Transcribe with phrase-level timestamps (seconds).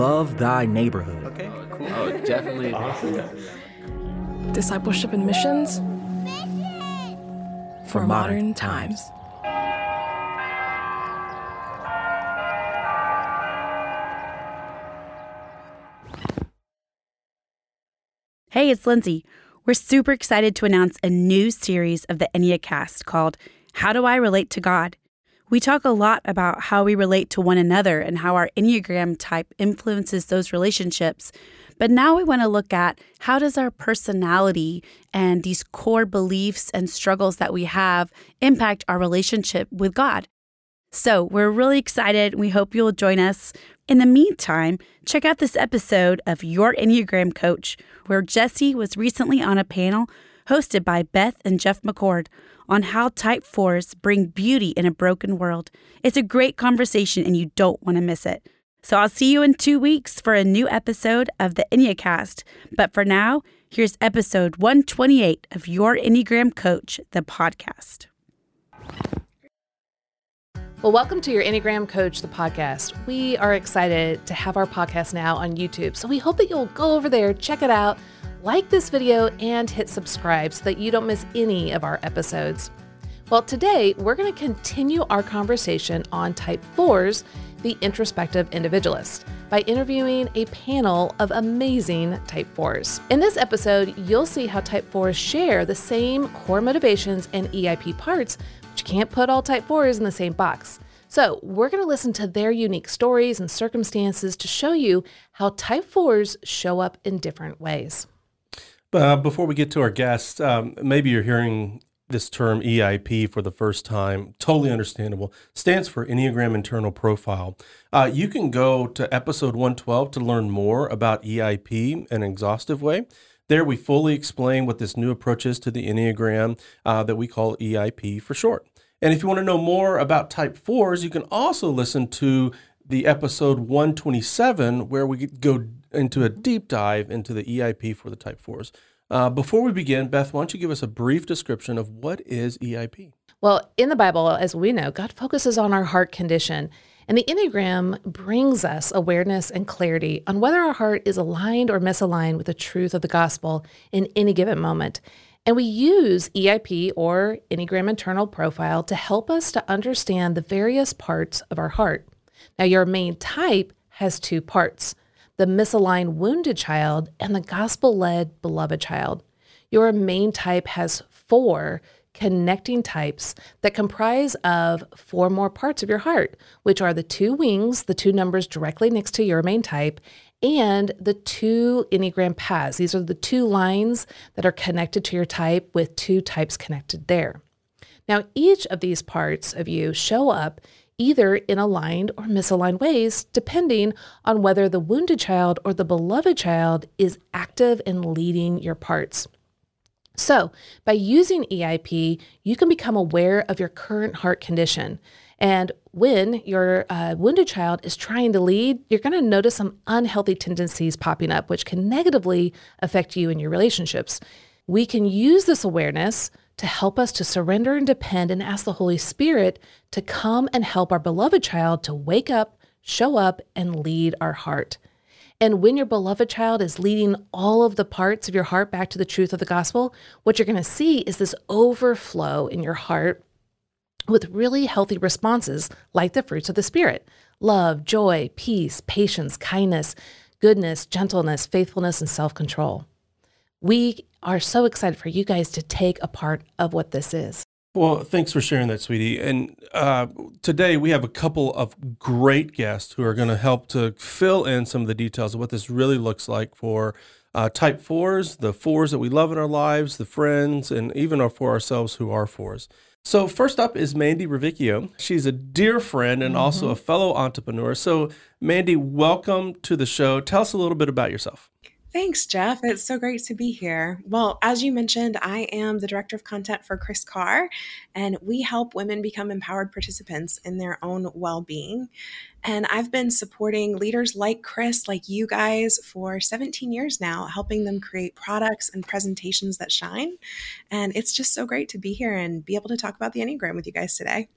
[0.00, 1.24] love thy neighborhood.
[1.24, 1.86] Okay, oh, cool.
[1.94, 2.72] Oh, definitely.
[2.80, 4.52] Awesome.
[4.52, 5.80] Discipleship and missions
[7.90, 9.10] for, modern times.
[18.50, 19.24] Hey, it's Lindsay.
[19.66, 23.36] We're super excited to announce a new series of the Enneacast called
[23.74, 24.96] How Do I Relate to God?
[25.50, 29.16] We talk a lot about how we relate to one another and how our Enneagram
[29.18, 31.32] type influences those relationships.
[31.76, 36.70] But now we want to look at how does our personality and these core beliefs
[36.70, 40.28] and struggles that we have impact our relationship with God?
[40.92, 42.36] So we're really excited.
[42.36, 43.52] We hope you'll join us.
[43.88, 49.42] In the meantime, check out this episode of Your Enneagram Coach, where Jesse was recently
[49.42, 50.06] on a panel
[50.46, 52.28] hosted by Beth and Jeff McCord
[52.70, 55.70] on how type 4s bring beauty in a broken world.
[56.04, 58.48] It's a great conversation and you don't want to miss it.
[58.82, 62.44] So I'll see you in two weeks for a new episode of the Enneacast.
[62.76, 68.06] But for now, here's episode 128 of Your Enneagram Coach, the podcast.
[70.82, 72.94] Well, welcome to your Enneagram Coach, the podcast.
[73.06, 75.94] We are excited to have our podcast now on YouTube.
[75.94, 77.98] So we hope that you'll go over there, check it out,
[78.42, 82.70] like this video, and hit subscribe so that you don't miss any of our episodes.
[83.30, 87.24] Well, today we're going to continue our conversation on type 4s,
[87.62, 93.00] the introspective individualist, by interviewing a panel of amazing type 4s.
[93.10, 97.96] In this episode, you'll see how type 4s share the same core motivations and EIP
[97.98, 98.36] parts
[98.70, 100.80] but you can't put all type 4s in the same box.
[101.08, 105.02] So, we're going to listen to their unique stories and circumstances to show you
[105.32, 108.06] how type 4s show up in different ways.
[108.92, 113.40] Uh, before we get to our guest, um, maybe you're hearing this term EIP for
[113.40, 114.34] the first time.
[114.40, 115.32] Totally understandable.
[115.54, 117.56] Stands for Enneagram Internal Profile.
[117.92, 122.82] Uh, you can go to episode 112 to learn more about EIP in an exhaustive
[122.82, 123.06] way.
[123.46, 127.28] There, we fully explain what this new approach is to the Enneagram uh, that we
[127.28, 128.66] call EIP for short.
[129.00, 132.52] And if you want to know more about type 4s, you can also listen to
[132.84, 138.16] the episode 127, where we go into a deep dive into the EIP for the
[138.16, 138.70] type 4s.
[139.10, 142.20] Uh, before we begin, Beth, why don't you give us a brief description of what
[142.24, 143.12] is EIP?
[143.40, 146.70] Well, in the Bible, as we know, God focuses on our heart condition.
[147.08, 151.80] And the Enneagram brings us awareness and clarity on whether our heart is aligned or
[151.80, 155.00] misaligned with the truth of the gospel in any given moment.
[155.44, 160.92] And we use EIP or Enneagram Internal Profile to help us to understand the various
[160.92, 162.06] parts of our heart.
[162.58, 164.94] Now, your main type has two parts
[165.40, 169.22] the misaligned wounded child and the gospel led beloved child.
[169.70, 171.80] Your main type has four
[172.12, 177.32] connecting types that comprise of four more parts of your heart, which are the two
[177.32, 179.98] wings, the two numbers directly next to your main type,
[180.42, 182.76] and the two Enneagram paths.
[182.76, 187.06] These are the two lines that are connected to your type with two types connected
[187.06, 187.40] there.
[188.06, 190.60] Now, each of these parts of you show up
[191.00, 193.94] either in aligned or misaligned ways, depending
[194.24, 199.26] on whether the wounded child or the beloved child is active in leading your parts.
[200.16, 200.52] So,
[200.84, 205.00] by using EIP, you can become aware of your current heart condition.
[205.38, 209.78] And when your uh, wounded child is trying to lead, you're going to notice some
[209.86, 214.20] unhealthy tendencies popping up, which can negatively affect you and your relationships.
[214.66, 218.74] We can use this awareness to help us to surrender and depend and ask the
[218.74, 219.58] Holy Spirit
[219.92, 224.34] to come and help our beloved child to wake up, show up, and lead our
[224.34, 224.76] heart.
[225.40, 228.90] And when your beloved child is leading all of the parts of your heart back
[228.90, 232.62] to the truth of the gospel, what you're going to see is this overflow in
[232.62, 233.24] your heart
[234.06, 237.08] with really healthy responses like the fruits of the Spirit
[237.40, 239.94] love, joy, peace, patience, kindness,
[240.40, 242.84] goodness, gentleness, faithfulness, and self control.
[243.62, 247.44] We are so excited for you guys to take a part of what this is.
[247.74, 249.20] Well, thanks for sharing that, sweetie.
[249.20, 250.08] And uh,
[250.42, 254.44] today we have a couple of great guests who are going to help to fill
[254.44, 256.96] in some of the details of what this really looks like for
[257.32, 261.20] uh, type fours, the fours that we love in our lives, the friends, and even
[261.20, 262.68] our, for ourselves who are fours.
[263.04, 264.90] So, first up is Mandy Ravicchio.
[264.98, 266.42] She's a dear friend and mm-hmm.
[266.42, 267.74] also a fellow entrepreneur.
[267.74, 270.20] So, Mandy, welcome to the show.
[270.20, 271.49] Tell us a little bit about yourself.
[271.92, 272.60] Thanks, Jeff.
[272.62, 274.00] It's so great to be here.
[274.06, 277.50] Well, as you mentioned, I am the director of content for Kris Carr,
[277.96, 281.88] and we help women become empowered participants in their own well being.
[282.44, 287.64] And I've been supporting leaders like Chris, like you guys, for 17 years now, helping
[287.64, 290.16] them create products and presentations that shine.
[290.70, 293.20] And it's just so great to be here and be able to talk about the
[293.20, 294.28] Enneagram with you guys today.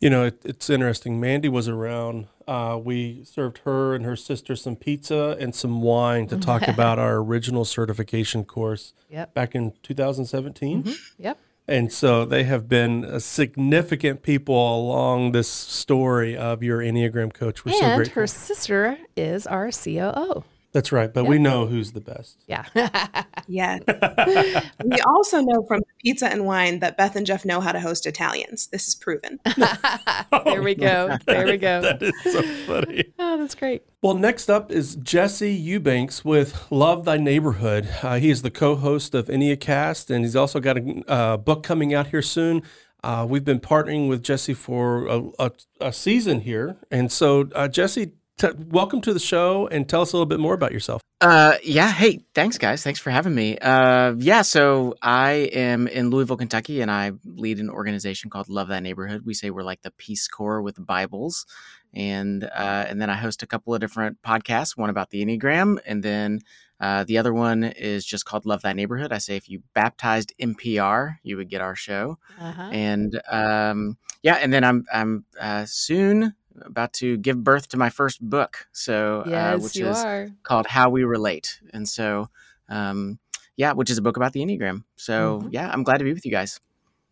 [0.00, 1.18] You know, it, it's interesting.
[1.20, 2.28] Mandy was around.
[2.46, 6.98] Uh, we served her and her sister some pizza and some wine to talk about
[6.98, 9.34] our original certification course Yep.
[9.34, 10.94] back in 2017.
[11.18, 11.38] Yep.
[11.66, 17.64] And so they have been significant people along this story of your Enneagram coach.
[17.64, 18.22] We're and grateful.
[18.22, 20.44] her sister is our COO.
[20.72, 21.12] That's right.
[21.12, 22.44] But we know who's the best.
[22.46, 22.64] Yeah.
[23.48, 23.80] Yes.
[24.84, 28.06] we also know from pizza and wine that Beth and Jeff know how to host
[28.06, 28.66] Italians.
[28.66, 29.40] This is proven.
[30.44, 31.16] there we go.
[31.26, 31.80] There we go.
[31.80, 33.04] That is so funny.
[33.18, 33.84] Oh, that's great.
[34.02, 37.88] Well, next up is Jesse Eubanks with Love Thy Neighborhood.
[38.02, 41.62] Uh, he is the co host of Enneacast, and he's also got a uh, book
[41.62, 42.62] coming out here soon.
[43.02, 46.76] Uh, we've been partnering with Jesse for a, a, a season here.
[46.90, 50.40] And so, uh, Jesse, t- welcome to the show and tell us a little bit
[50.40, 51.02] more about yourself.
[51.20, 51.90] Uh, yeah.
[51.90, 52.82] Hey, thanks, guys.
[52.82, 53.58] Thanks for having me.
[53.58, 54.42] Uh, yeah.
[54.42, 59.22] So I am in Louisville, Kentucky, and I lead an organization called Love Thy Neighborhood.
[59.24, 61.44] We say we're like the Peace Corps with Bibles,
[61.92, 64.76] and uh, and then I host a couple of different podcasts.
[64.76, 66.38] One about the Enneagram, and then
[66.80, 69.12] uh, the other one is just called Love Thy Neighborhood.
[69.12, 72.18] I say if you baptized NPR, you would get our show.
[72.40, 72.70] Uh-huh.
[72.70, 77.90] and um, yeah, and then I'm I'm uh, soon about to give birth to my
[77.90, 78.66] first book.
[78.72, 80.30] So uh, which is are.
[80.42, 82.28] called How We Relate, and so
[82.68, 83.18] um,
[83.56, 84.84] yeah, which is a book about the Enneagram.
[84.96, 85.48] So Mhm.
[85.52, 86.60] yeah, I'm glad to be with you guys.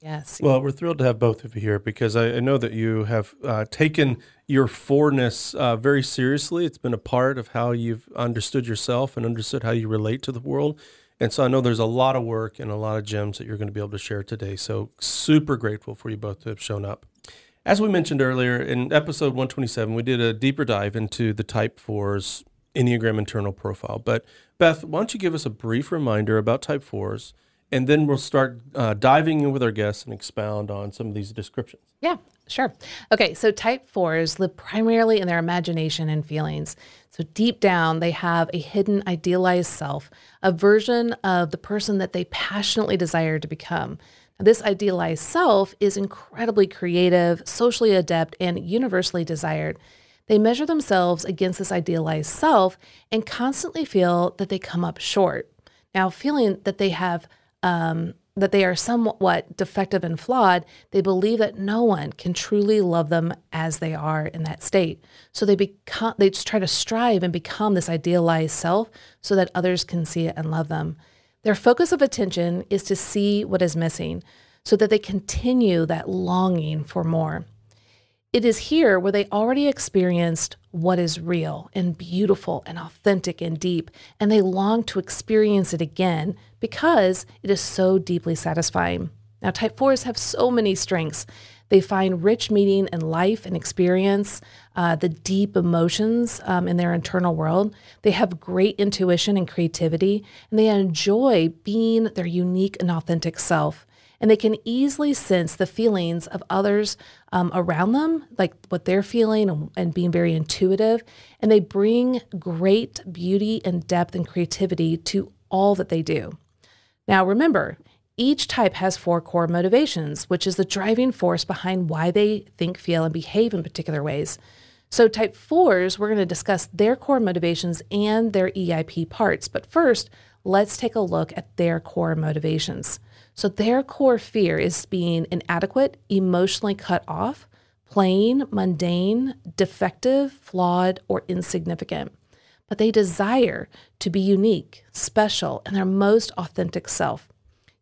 [0.02, 0.40] Yes.
[0.42, 3.04] Well, we're thrilled to have both of you here because I, I know that you
[3.04, 6.66] have uh, taken your fourness uh, very seriously.
[6.66, 10.32] It's been a part of how you've understood yourself and understood how you relate to
[10.32, 10.78] the world.
[11.18, 13.46] And so I know there's a lot of work and a lot of gems that
[13.46, 14.54] you're going to be able to share today.
[14.54, 17.06] So super grateful for you both to have shown up.
[17.66, 21.80] As we mentioned earlier in episode 127, we did a deeper dive into the Type
[21.80, 22.44] 4's
[22.76, 23.98] Enneagram internal profile.
[23.98, 24.24] But
[24.56, 27.32] Beth, why don't you give us a brief reminder about Type 4s,
[27.72, 31.14] and then we'll start uh, diving in with our guests and expound on some of
[31.14, 31.82] these descriptions.
[32.00, 32.72] Yeah, sure.
[33.10, 36.76] Okay, so type fours live primarily in their imagination and feelings.
[37.10, 40.08] So deep down, they have a hidden idealized self,
[40.40, 43.98] a version of the person that they passionately desire to become.
[44.38, 49.78] This idealized self is incredibly creative, socially adept, and universally desired.
[50.26, 52.76] They measure themselves against this idealized self
[53.10, 55.50] and constantly feel that they come up short.
[55.94, 57.26] Now, feeling that they have
[57.62, 62.82] um, that they are somewhat defective and flawed, they believe that no one can truly
[62.82, 65.02] love them as they are in that state.
[65.32, 68.90] So they become they try to strive and become this idealized self
[69.22, 70.96] so that others can see it and love them.
[71.46, 74.24] Their focus of attention is to see what is missing
[74.64, 77.44] so that they continue that longing for more.
[78.32, 83.60] It is here where they already experienced what is real and beautiful and authentic and
[83.60, 89.10] deep, and they long to experience it again because it is so deeply satisfying.
[89.40, 91.26] Now, type 4s have so many strengths.
[91.68, 94.40] They find rich meaning in life and experience,
[94.74, 97.74] uh, the deep emotions um, in their internal world.
[98.02, 103.86] They have great intuition and creativity, and they enjoy being their unique and authentic self
[104.20, 106.96] and they can easily sense the feelings of others
[107.32, 111.02] um, around them, like what they're feeling and, and being very intuitive.
[111.40, 116.38] And they bring great beauty and depth and creativity to all that they do.
[117.06, 117.78] Now, remember,
[118.16, 122.78] each type has four core motivations, which is the driving force behind why they think,
[122.78, 124.38] feel, and behave in particular ways.
[124.88, 129.48] So, type fours, we're going to discuss their core motivations and their EIP parts.
[129.48, 130.08] But first,
[130.44, 133.00] let's take a look at their core motivations.
[133.34, 137.46] So, their core fear is being inadequate, emotionally cut off,
[137.90, 142.12] plain, mundane, defective, flawed, or insignificant.
[142.68, 143.68] But they desire
[143.98, 147.28] to be unique, special, and their most authentic self.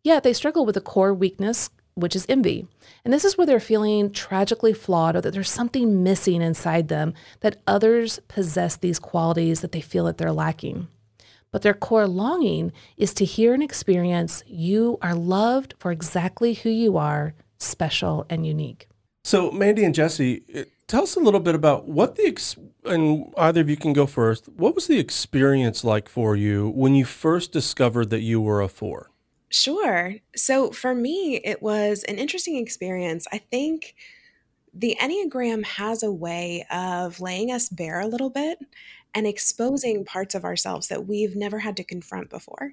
[0.04, 2.68] Yet they struggle with a core weakness, which is envy.
[3.04, 7.14] And this is where they're feeling tragically flawed or that there's something missing inside them
[7.40, 10.88] that others possess these qualities that they feel that they're lacking.
[11.50, 16.68] But their core longing is to hear and experience you are loved for exactly who
[16.68, 18.88] you are, special and unique.
[19.23, 23.32] So, Mandy and Jesse, uh, tell us a little bit about what the, ex- and
[23.38, 24.50] either of you can go first.
[24.50, 28.68] What was the experience like for you when you first discovered that you were a
[28.68, 29.11] four?
[29.54, 30.16] Sure.
[30.34, 33.25] So for me, it was an interesting experience.
[33.32, 33.94] I think
[34.75, 38.58] the Enneagram has a way of laying us bare a little bit
[39.14, 42.73] and exposing parts of ourselves that we've never had to confront before.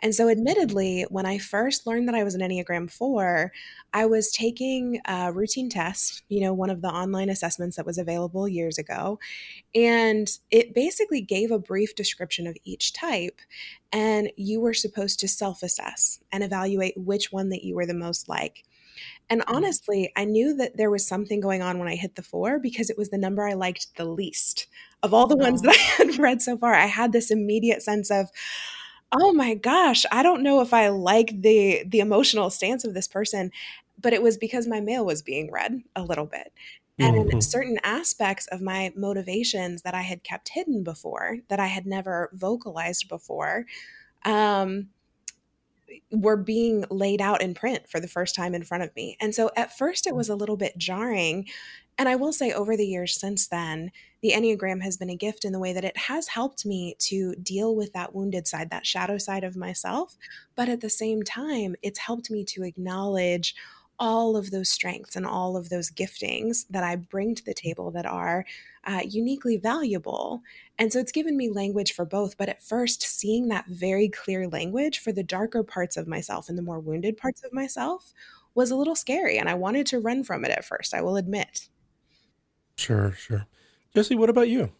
[0.00, 3.52] And so, admittedly, when I first learned that I was an Enneagram 4,
[3.92, 7.98] I was taking a routine test, you know, one of the online assessments that was
[7.98, 9.18] available years ago.
[9.74, 13.40] And it basically gave a brief description of each type.
[13.92, 17.94] And you were supposed to self assess and evaluate which one that you were the
[17.94, 18.64] most like.
[19.28, 22.58] And honestly, I knew that there was something going on when I hit the four
[22.58, 24.68] because it was the number I liked the least
[25.02, 26.74] of all the ones that I had read so far.
[26.74, 28.28] I had this immediate sense of,
[29.12, 33.08] oh my gosh, I don't know if I like the the emotional stance of this
[33.08, 33.50] person,
[34.00, 36.52] but it was because my mail was being read a little bit.
[37.00, 37.40] And Mhm.
[37.40, 42.30] certain aspects of my motivations that I had kept hidden before, that I had never
[42.32, 43.66] vocalized before,
[44.24, 44.90] um,
[46.10, 49.16] were being laid out in print for the first time in front of me.
[49.20, 50.16] And so at first it mm.
[50.16, 51.46] was a little bit jarring.
[51.98, 53.90] And I will say, over the years since then,
[54.20, 57.34] the Enneagram has been a gift in the way that it has helped me to
[57.36, 60.16] deal with that wounded side, that shadow side of myself.
[60.54, 63.54] But at the same time, it's helped me to acknowledge
[63.98, 67.62] all of those strengths and all of those giftings that I bring to the mm.
[67.62, 68.44] table that are
[68.86, 70.42] uh, uniquely valuable.
[70.78, 72.38] And so it's given me language for both.
[72.38, 76.56] But at first, seeing that very clear language for the darker parts of myself and
[76.56, 78.12] the more wounded parts of myself
[78.54, 79.38] was a little scary.
[79.38, 81.68] And I wanted to run from it at first, I will admit.
[82.76, 83.46] Sure, sure.
[83.94, 84.70] Jesse, what about you?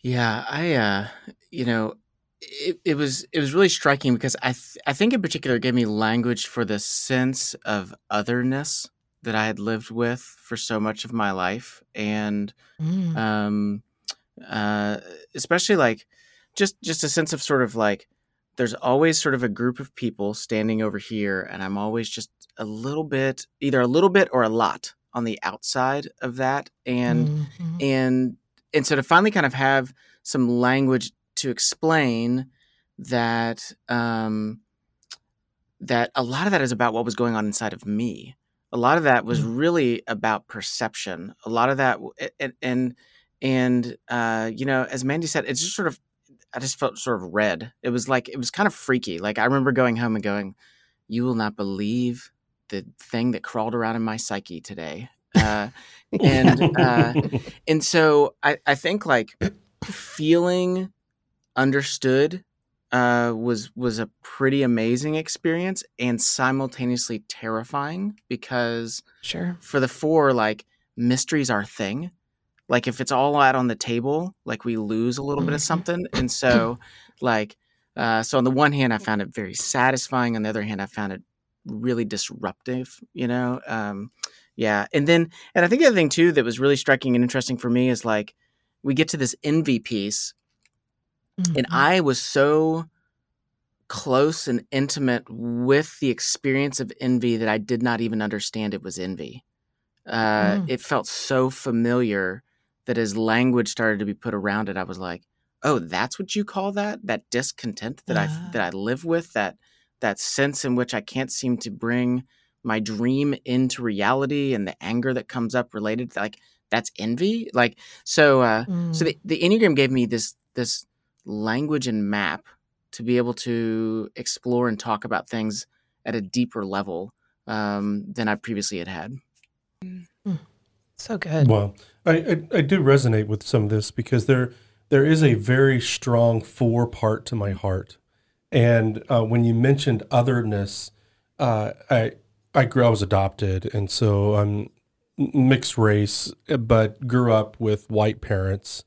[0.00, 1.08] Yeah, I uh
[1.50, 1.94] you know,
[2.40, 5.62] it, it was it was really striking because I th- I think in particular it
[5.62, 8.88] gave me language for the sense of otherness
[9.22, 13.16] that I had lived with for so much of my life and Mm.
[13.16, 13.82] um
[14.48, 14.96] uh
[15.34, 16.06] especially like
[16.56, 18.08] just just a sense of sort of like
[18.56, 22.30] there's always sort of a group of people standing over here and I'm always just
[22.58, 26.70] a little bit either a little bit or a lot on the outside of that
[26.86, 27.46] and Mhm.
[27.80, 28.36] and
[28.74, 32.46] and so to finally kind of have some language to explain
[32.98, 34.60] that um
[35.80, 38.36] that a lot of that is about what was going on inside of me
[38.72, 39.58] a lot of that was Mm.
[39.58, 41.34] really about perception.
[41.44, 41.98] A lot of that
[42.40, 42.94] and and
[43.42, 45.98] and uh you know as mandy said it's just sort of
[46.54, 47.72] i just felt sort of read.
[47.82, 49.18] It was like it was kind of freaky.
[49.18, 50.54] Like i remember going home and going
[51.08, 52.30] you will not believe
[52.70, 55.08] the thing that crawled around in my psyche today.
[55.34, 55.68] Uh
[56.22, 57.14] and uh
[57.68, 59.36] and so I, I think like
[59.84, 60.92] feeling
[61.56, 62.44] understood
[62.92, 69.56] uh, was was a pretty amazing experience and simultaneously terrifying because Sure.
[69.60, 70.64] for the four like
[70.96, 72.10] mysteries our thing
[72.68, 75.60] like if it's all out on the table like we lose a little bit of
[75.60, 75.64] Mhm.
[75.64, 76.78] something and so
[77.22, 77.56] like
[77.96, 80.82] uh, so on the one hand i found it very satisfying on the other hand
[80.82, 81.22] i found it
[81.66, 84.10] really disruptive you know um,
[84.56, 87.24] yeah and then and i think the other thing too that was really striking and
[87.24, 88.34] interesting for me is like
[88.82, 90.34] we get to this envy piece
[91.38, 91.72] and Mhm.
[91.72, 92.86] I was so
[93.88, 98.82] close and intimate with the experience of envy that I did not even understand it
[98.82, 99.44] was envy.
[100.06, 100.64] Uh, Mm.
[100.68, 102.42] It felt so familiar
[102.86, 105.22] that as language started to be put around it, I was like,
[105.62, 107.00] "Oh, that's what you call that?
[107.06, 109.56] That discontent that I that I live with that
[110.00, 112.24] that sense in which I can't seem to bring
[112.64, 116.38] my dream into reality and the anger that comes up related like
[116.70, 118.42] that's envy." Like so.
[118.42, 119.08] Uh, so Mm.
[119.08, 120.86] the, the enneagram gave me this this
[121.24, 122.44] language and map
[122.92, 125.66] to be able to explore and talk about things
[126.04, 127.12] at a deeper level
[127.46, 129.18] um, than I previously had had.
[130.96, 131.48] so good.
[131.48, 131.74] Well,
[132.04, 134.52] I, I I do resonate with some of this because there
[134.88, 137.98] there is a very strong four part to my heart,
[138.50, 140.90] and uh, when you mentioned otherness,
[141.38, 142.12] uh, I
[142.54, 144.70] I grew I was adopted, and so I'm
[145.18, 148.84] mixed race, but grew up with white parents.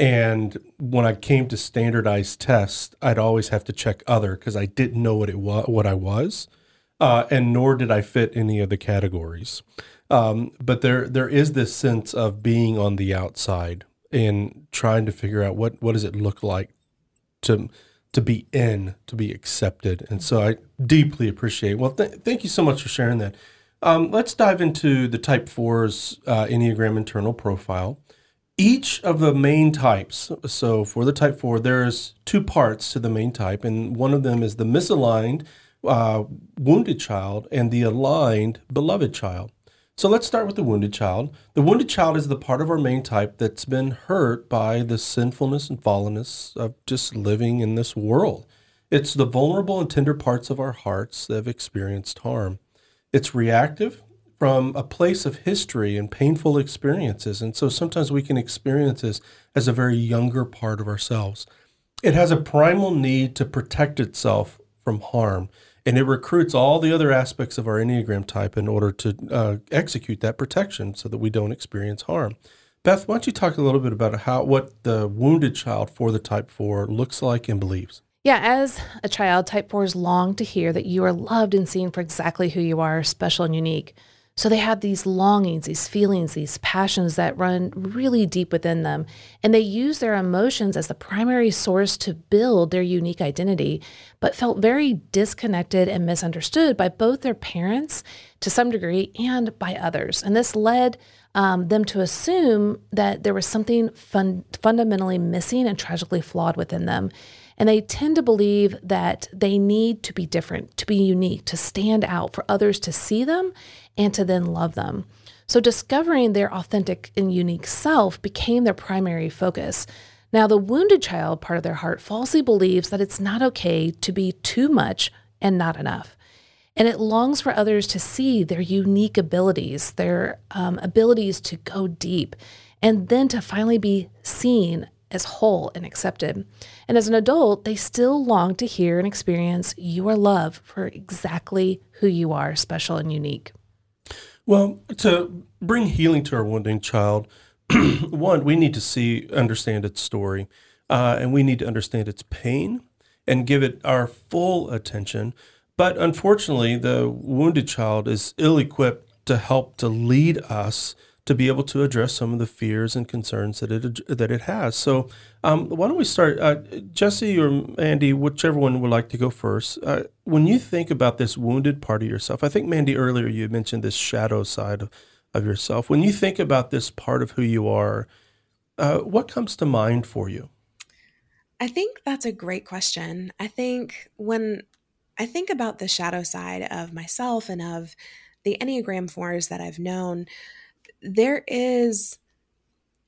[0.00, 4.66] And when I came to standardized tests, I'd always have to check other because I
[4.66, 6.46] didn't know what it was, what I was,
[7.00, 9.62] uh, and nor did I fit any of the categories.
[10.10, 15.12] Um, but there there is this sense of being on the outside and trying to
[15.12, 16.70] figure out what what does it look like
[17.42, 17.68] to
[18.12, 20.06] to be in, to be accepted.
[20.08, 21.74] And so I deeply appreciate.
[21.74, 23.34] Well, th- thank you so much for sharing that.
[23.82, 27.98] Um, let's dive into the Type 4's uh, Enneagram internal profile.
[28.60, 33.08] Each of the main types, so for the Type 4, there's two parts to the
[33.08, 35.46] main type, and one of them is the misaligned
[35.84, 36.24] uh,
[36.58, 39.52] wounded child and the aligned beloved child.
[39.96, 41.32] So let's start with the wounded child.
[41.54, 44.98] The wounded child is the part of our main type that's been hurt by the
[44.98, 48.44] sinfulness and fallenness of just living in this world.
[48.90, 52.58] It's the vulnerable and tender parts of our hearts that have experienced harm.
[53.12, 54.02] It's reactive
[54.38, 57.42] from a place of history and painful experiences.
[57.42, 59.20] And so sometimes we can experience this
[59.54, 61.46] as a very younger part of ourselves.
[62.02, 65.48] It has a primal need to protect itself from harm,
[65.84, 69.56] and it recruits all the other aspects of our Enneagram type in order to uh,
[69.72, 72.36] execute that protection so that we don't experience harm.
[72.84, 76.12] Beth, why don't you talk a little bit about how what the wounded child for
[76.12, 78.02] the type 4 looks like and believes?
[78.22, 81.90] Yeah, as a child, type fours long to hear that you are loved and seen
[81.90, 83.94] for exactly who you are, special and unique.
[84.38, 89.04] So they have these longings, these feelings, these passions that run really deep within them.
[89.42, 93.82] And they use their emotions as the primary source to build their unique identity,
[94.20, 98.04] but felt very disconnected and misunderstood by both their parents
[98.38, 100.22] to some degree and by others.
[100.22, 100.98] And this led
[101.34, 106.86] um, them to assume that there was something fun- fundamentally missing and tragically flawed within
[106.86, 107.10] them.
[107.56, 111.56] And they tend to believe that they need to be different, to be unique, to
[111.56, 113.52] stand out for others to see them
[113.98, 115.04] and to then love them.
[115.46, 119.86] So discovering their authentic and unique self became their primary focus.
[120.32, 124.12] Now, the wounded child part of their heart falsely believes that it's not okay to
[124.12, 126.16] be too much and not enough.
[126.76, 131.88] And it longs for others to see their unique abilities, their um, abilities to go
[131.88, 132.36] deep,
[132.80, 136.46] and then to finally be seen as whole and accepted.
[136.86, 141.80] And as an adult, they still long to hear and experience your love for exactly
[142.00, 143.52] who you are, special and unique.
[144.48, 147.28] Well, to bring healing to our wounding child,
[148.08, 150.48] one, we need to see, understand its story,
[150.88, 152.80] uh, and we need to understand its pain
[153.26, 155.34] and give it our full attention.
[155.76, 160.96] But unfortunately, the wounded child is ill equipped to help to lead us
[161.28, 164.40] to be able to address some of the fears and concerns that it that it
[164.42, 164.74] has.
[164.74, 165.10] So,
[165.44, 166.54] um, why don't we start, uh,
[166.90, 169.78] Jesse or Mandy, whichever one would like to go first?
[169.82, 173.46] Uh, when you think about this wounded part of yourself, I think Mandy earlier you
[173.50, 174.90] mentioned this shadow side of,
[175.34, 175.90] of yourself.
[175.90, 178.08] When you think about this part of who you are,
[178.78, 180.48] uh, what comes to mind for you?
[181.60, 183.34] I think that's a great question.
[183.38, 184.62] I think when
[185.18, 187.94] I think about the shadow side of myself and of
[188.44, 190.24] the Enneagram fours that I've known,
[191.02, 192.18] there is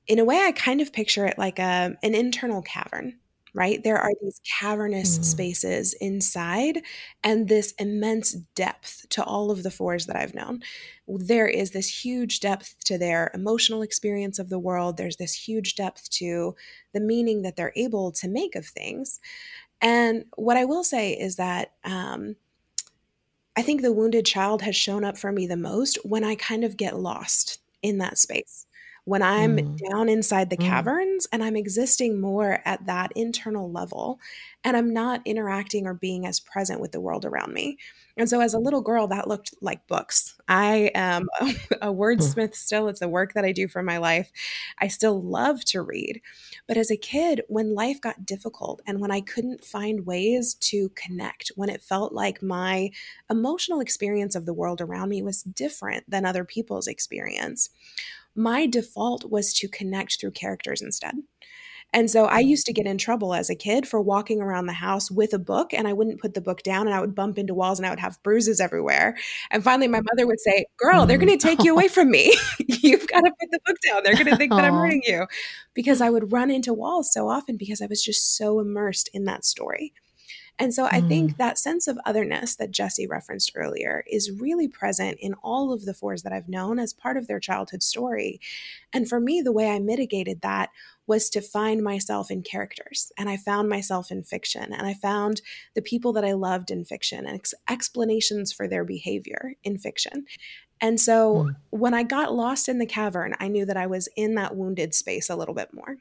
[0.07, 3.15] in a way i kind of picture it like a an internal cavern
[3.55, 3.83] right?
[3.83, 5.25] There are these cavernous mm.
[5.25, 6.83] spaces inside
[7.25, 10.61] and this immense depth to all of the fours that i've known.
[11.07, 14.97] There is this huge depth to their emotional experience of the world.
[14.97, 16.55] There's this huge depth to
[16.93, 19.21] the meaning that they're able to make of things.
[19.81, 22.37] And what i will say is that um,
[23.57, 26.65] I think the wounded child has shown up for me the most when I kind
[26.65, 28.67] of get lost in that space
[29.11, 29.91] when I'm mm.
[29.91, 30.65] down inside the mm.
[30.65, 34.21] caverns and I'm existing more at that internal level
[34.63, 37.77] and I'm not interacting or being as present with the world around me.
[38.17, 40.37] And so as a little girl, that looked like books.
[40.47, 42.87] I am a, a wordsmith still.
[42.87, 44.31] It's the work that I do for my life.
[44.79, 46.21] I still love to read.
[46.69, 50.91] But as a kid, when life got difficult and when I couldn't find ways to
[50.91, 52.91] connect, when it felt like my
[53.29, 57.71] emotional experience of the world around me was different than other people's experience,
[58.35, 61.15] my default was to connect through characters instead.
[61.93, 62.49] And so I mm.
[62.49, 65.39] used to get in trouble as a kid for walking around the house with a
[65.39, 67.87] book and I wouldn't put the book down and I would bump into walls and
[67.87, 69.17] I would have bruises everywhere.
[69.51, 71.27] And finally my mother would say, Girl, they're mm.
[71.27, 72.35] going to take you away from me.
[72.59, 74.03] You've got to put the book down.
[74.05, 75.27] They're going to think that I'm hurting you.
[75.75, 79.25] Because I would run into walls so often because I was just so immersed in
[79.25, 79.93] that story.
[80.61, 81.37] And so I think mm.
[81.39, 85.95] that sense of otherness that Jesse referenced earlier is really present in all of the
[85.95, 88.41] fours that I've known as part of their childhood story.
[88.93, 90.69] And for me, the way I mitigated that
[91.07, 93.11] was to find myself in characters.
[93.17, 94.75] And I found myself in fiction.
[94.75, 95.41] And I found
[95.75, 100.27] the people that I loved in fiction and ex- explanations for their behavior in fiction.
[100.79, 101.57] And so mm.
[101.71, 104.95] when I got lost in the cavern, I knew that I was in that wounded
[104.95, 105.97] space a little bit more.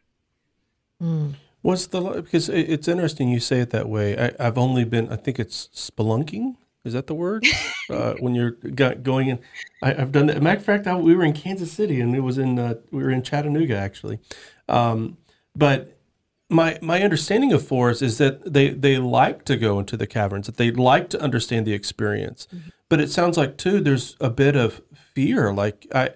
[1.02, 1.36] Mm.
[1.62, 4.18] Was the because it's interesting you say it that way.
[4.40, 6.56] I, have only been, I think it's spelunking.
[6.86, 7.46] Is that the word?
[7.90, 9.40] uh, when you're got going in,
[9.84, 10.42] I, have done that.
[10.42, 13.04] Matter of fact, I, we were in Kansas City and it was in uh, we
[13.04, 14.20] were in Chattanooga actually.
[14.70, 15.18] Um,
[15.54, 16.00] but
[16.50, 20.46] my my understanding of fours is that they they like to go into the caverns,
[20.46, 22.48] that they like to understand the experience.
[22.54, 22.70] Mm-hmm.
[22.88, 24.82] But it sounds like too there's a bit of
[25.14, 25.54] fear.
[25.54, 26.12] Like I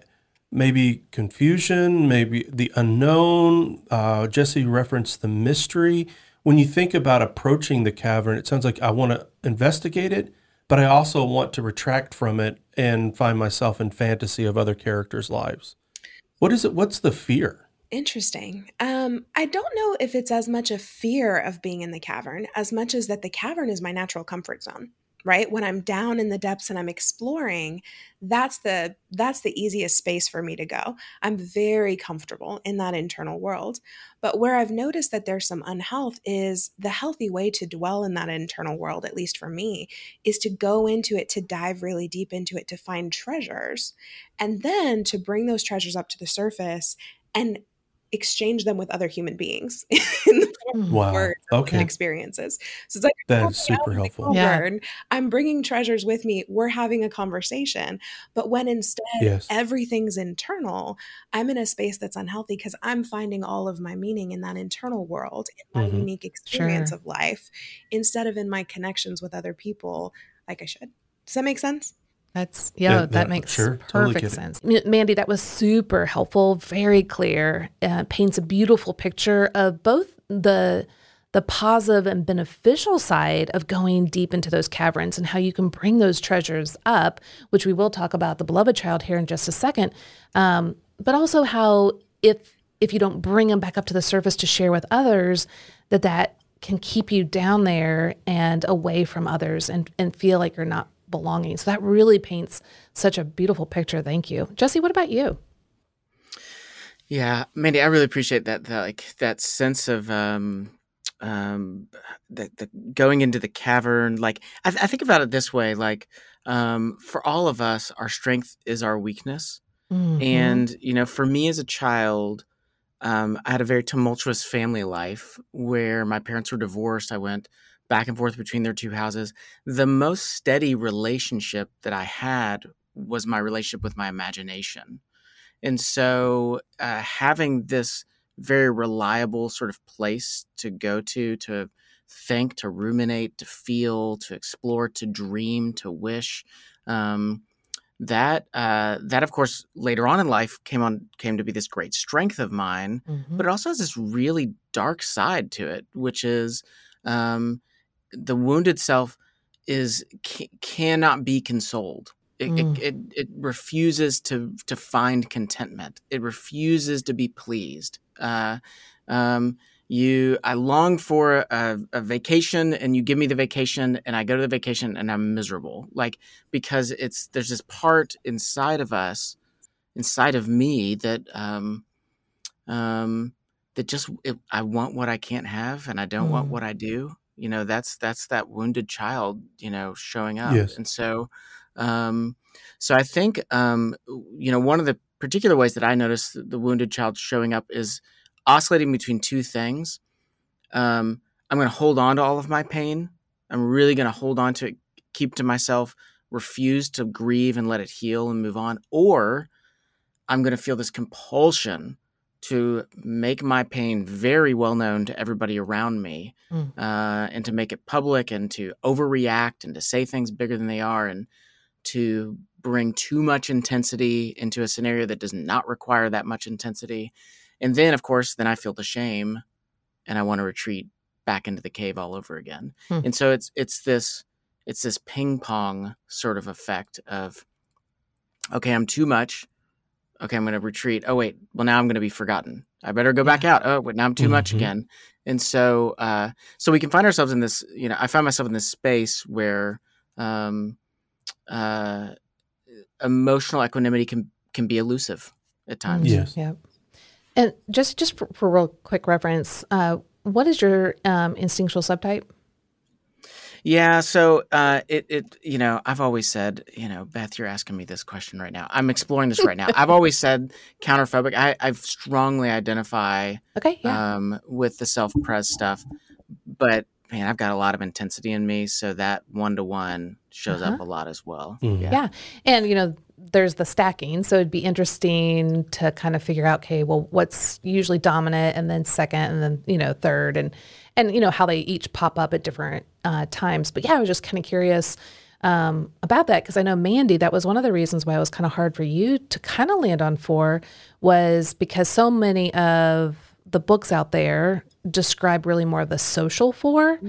[0.53, 3.81] maybe confusion, maybe the unknown.
[3.89, 6.07] Uh, Jesse referenced the mystery.
[6.43, 10.33] When you think about approaching the cavern, it sounds like I want to investigate it,
[10.67, 14.75] but I also want to retract from it and find myself in fantasy of other
[14.75, 15.75] characters' lives.
[16.39, 16.73] What is it?
[16.73, 17.67] What's the fear?
[17.89, 18.69] Interesting.
[18.79, 22.47] Um, I don't know if it's as much a fear of being in the cavern
[22.55, 24.91] as much as that the cavern is my natural comfort zone
[25.23, 25.51] right?
[25.51, 27.81] When i'm down in the depths and i'm exploring
[28.21, 30.95] that's the that's the easiest space for me to go.
[31.21, 33.79] I'm very comfortable in that internal world.
[34.21, 38.13] But where i've noticed that there's some unhealth is the healthy way to dwell in
[38.13, 39.87] that internal world at least for me
[40.23, 43.93] is to go into it to dive really deep into it to find treasures
[44.39, 46.95] and then to bring those treasures up to the surface
[47.35, 47.59] and
[48.13, 51.13] exchange them with other human beings in the form of Wow.
[51.13, 51.81] words or Okay.
[51.81, 52.59] experiences.
[52.89, 54.25] So it's like That "Okay, is out super in the helpful.
[54.25, 54.61] cold Yeah.
[54.61, 56.45] word, I'm bringing treasures with me.
[56.47, 57.99] We're having a conversation.
[58.33, 59.47] But when instead Yes.
[59.49, 60.97] everything's internal,
[61.33, 64.57] I'm in a space that's unhealthy because I'm finding all of my meaning in that
[64.57, 65.97] internal world, in my Mhm.
[65.97, 66.99] unique experience Sure.
[66.99, 67.49] of life,
[67.91, 70.13] instead of in my connections with other people
[70.47, 70.89] like I should.
[71.25, 71.93] Does that make sense?
[72.33, 73.79] That's yeah, Yeah, that yeah, makes sure.
[73.89, 74.35] Perfect get it.
[74.35, 74.61] sense.
[74.63, 77.69] M- Mandy, that was super helpful, very clear.
[77.81, 80.87] Uh, paints a beautiful picture of both the
[81.33, 85.67] the positive and beneficial side of going deep into those caverns and how you can
[85.67, 87.19] bring those treasures up,
[87.49, 89.91] which we will talk about the beloved child here in just a second.
[90.35, 92.37] Um, but also how if
[92.81, 95.47] if you don't bring them back up to the surface to share with others,
[95.89, 100.55] that that can keep you down there and away from others and and feel like
[100.57, 101.57] you're not belonging.
[101.57, 102.61] So that really paints
[102.93, 104.01] such a beautiful picture.
[104.01, 104.49] Thank you.
[104.55, 105.37] Jesse, what about you?
[107.07, 108.63] Yeah, Mandy, I really appreciate that.
[108.63, 110.71] that like that sense of um,
[111.21, 111.87] um,
[112.29, 114.15] the, the going into the cavern.
[114.15, 116.07] Like I, I think about it this way: like
[116.45, 119.61] um, for all of us, our strength is our weakness.
[119.91, 120.23] Mhm.
[120.23, 122.45] And you know, for me as a child,
[123.01, 127.11] um, I had a very tumultuous family life where my parents were divorced.
[127.11, 127.47] I went
[127.89, 129.33] back and forth between their two houses.
[129.65, 132.65] The most steady relationship that I had
[132.95, 134.99] was my relationship with my imagination.
[135.61, 138.05] And so, uh, having this
[138.37, 141.69] very reliable sort of place to go to, to
[142.09, 146.43] think, to ruminate, to feel, to explore, to dream, to wish,
[146.87, 147.43] um,
[147.99, 151.67] that uh, that of course later on in life came on came to be this
[151.67, 153.37] great strength of mine Mhm.
[153.37, 156.63] but it also has this really dark side to it, which is
[157.05, 157.61] um,
[158.13, 159.17] the wounded self
[159.67, 162.13] is ca- cannot be consoled.
[162.39, 162.77] It, Mm.
[162.77, 166.01] it, it, it refuses to to find contentment.
[166.09, 167.99] It refuses to be pleased.
[168.19, 168.59] Uh,
[169.07, 174.15] um, you, I long for a, a vacation, and you give me the vacation, and
[174.15, 175.87] I go to the vacation, and I'm miserable.
[175.93, 176.17] Like
[176.51, 179.37] because it's there's this part inside of us,
[179.95, 181.85] inside of me that um,
[182.67, 183.33] um,
[183.75, 186.51] that just it, I want what I can't have, and I don't want Mm.
[186.51, 187.15] what I do.
[187.35, 190.53] You know, that's that's that wounded child, you know, showing up.
[190.53, 190.77] Yes.
[190.77, 191.29] And so,
[191.75, 192.35] um,
[192.77, 193.95] so I think, um,
[194.37, 197.65] you know, one of the particular ways that I notice the wounded child showing up
[197.69, 198.01] is
[198.45, 199.99] oscillating between two things.
[200.73, 203.09] Um, I'm going to hold on to all of my pain.
[203.49, 204.77] I'm really going to hold on to it,
[205.13, 205.95] keep to myself,
[206.31, 209.49] refuse to grieve and let it heal and move on, or
[210.27, 211.97] I'm going to feel this compulsion
[212.43, 216.71] to make my pain very well known to everybody around me Mm.
[216.77, 220.67] uh, and to make it public and to overreact and to say things bigger than
[220.67, 221.25] they are and
[221.83, 227.11] to bring too much intensity into a scenario that does not require that much intensity.
[227.59, 229.41] And then, of course, then I feel the shame
[230.05, 230.87] and I want to retreat
[231.25, 232.73] back into the cave all over again.
[232.89, 232.99] Hmm.
[233.05, 234.23] And so it's it's this
[234.65, 237.45] it's this ping pong sort of effect of
[238.53, 239.47] okay, I'm too much.
[240.23, 241.03] Okay, I'm going to retreat.
[241.07, 242.65] Oh wait, well now I'm going to be forgotten.
[242.83, 243.61] I better go back out.
[243.65, 244.55] Oh, wait, now I'm too much Mhm.
[244.55, 244.87] again.
[245.25, 247.63] And so, uh, so we can find ourselves in this.
[247.73, 249.79] You know, I find myself in this space where
[250.17, 250.77] um,
[251.49, 252.09] uh,
[253.03, 255.33] emotional equanimity can can be elusive
[255.67, 256.11] at times.
[256.11, 256.35] Yes.
[256.37, 256.57] Yep.
[257.35, 262.23] And just just for, for real quick reference, uh, what is your um, instinctual subtype?
[263.63, 267.77] Yeah, so uh, it it you know I've always said you know Beth, you're asking
[267.77, 268.67] me this question right now.
[268.69, 269.67] I'm exploring this right now.
[269.75, 271.33] I've always said counterphobic.
[271.33, 274.15] I I strongly identify Okay, yeah.
[274.15, 275.83] um, with the self pres stuff,
[276.45, 280.17] but man, I've got a lot of intensity in me, so that one to one
[280.31, 280.83] shows up Uh-huh.
[280.83, 281.59] a lot as well.
[281.61, 281.79] Mhm.
[281.81, 282.07] Yeah.
[282.43, 284.23] And, you know, there's the stacking.
[284.23, 288.67] So it'd be interesting to kind of figure out, okay, well, what's usually dominant and
[288.67, 290.55] then second and then, you know, third and,
[290.95, 293.71] and, you know, how they each pop up at different uh, times.
[293.71, 294.97] But yeah, I was just kind of curious
[295.41, 298.19] um, about that because I know Mandy, that was one of the reasons why it
[298.19, 300.61] was kind of hard for you to kind of land on four
[301.01, 306.51] was because so many of the books out there describe really more of the social
[306.51, 306.99] 4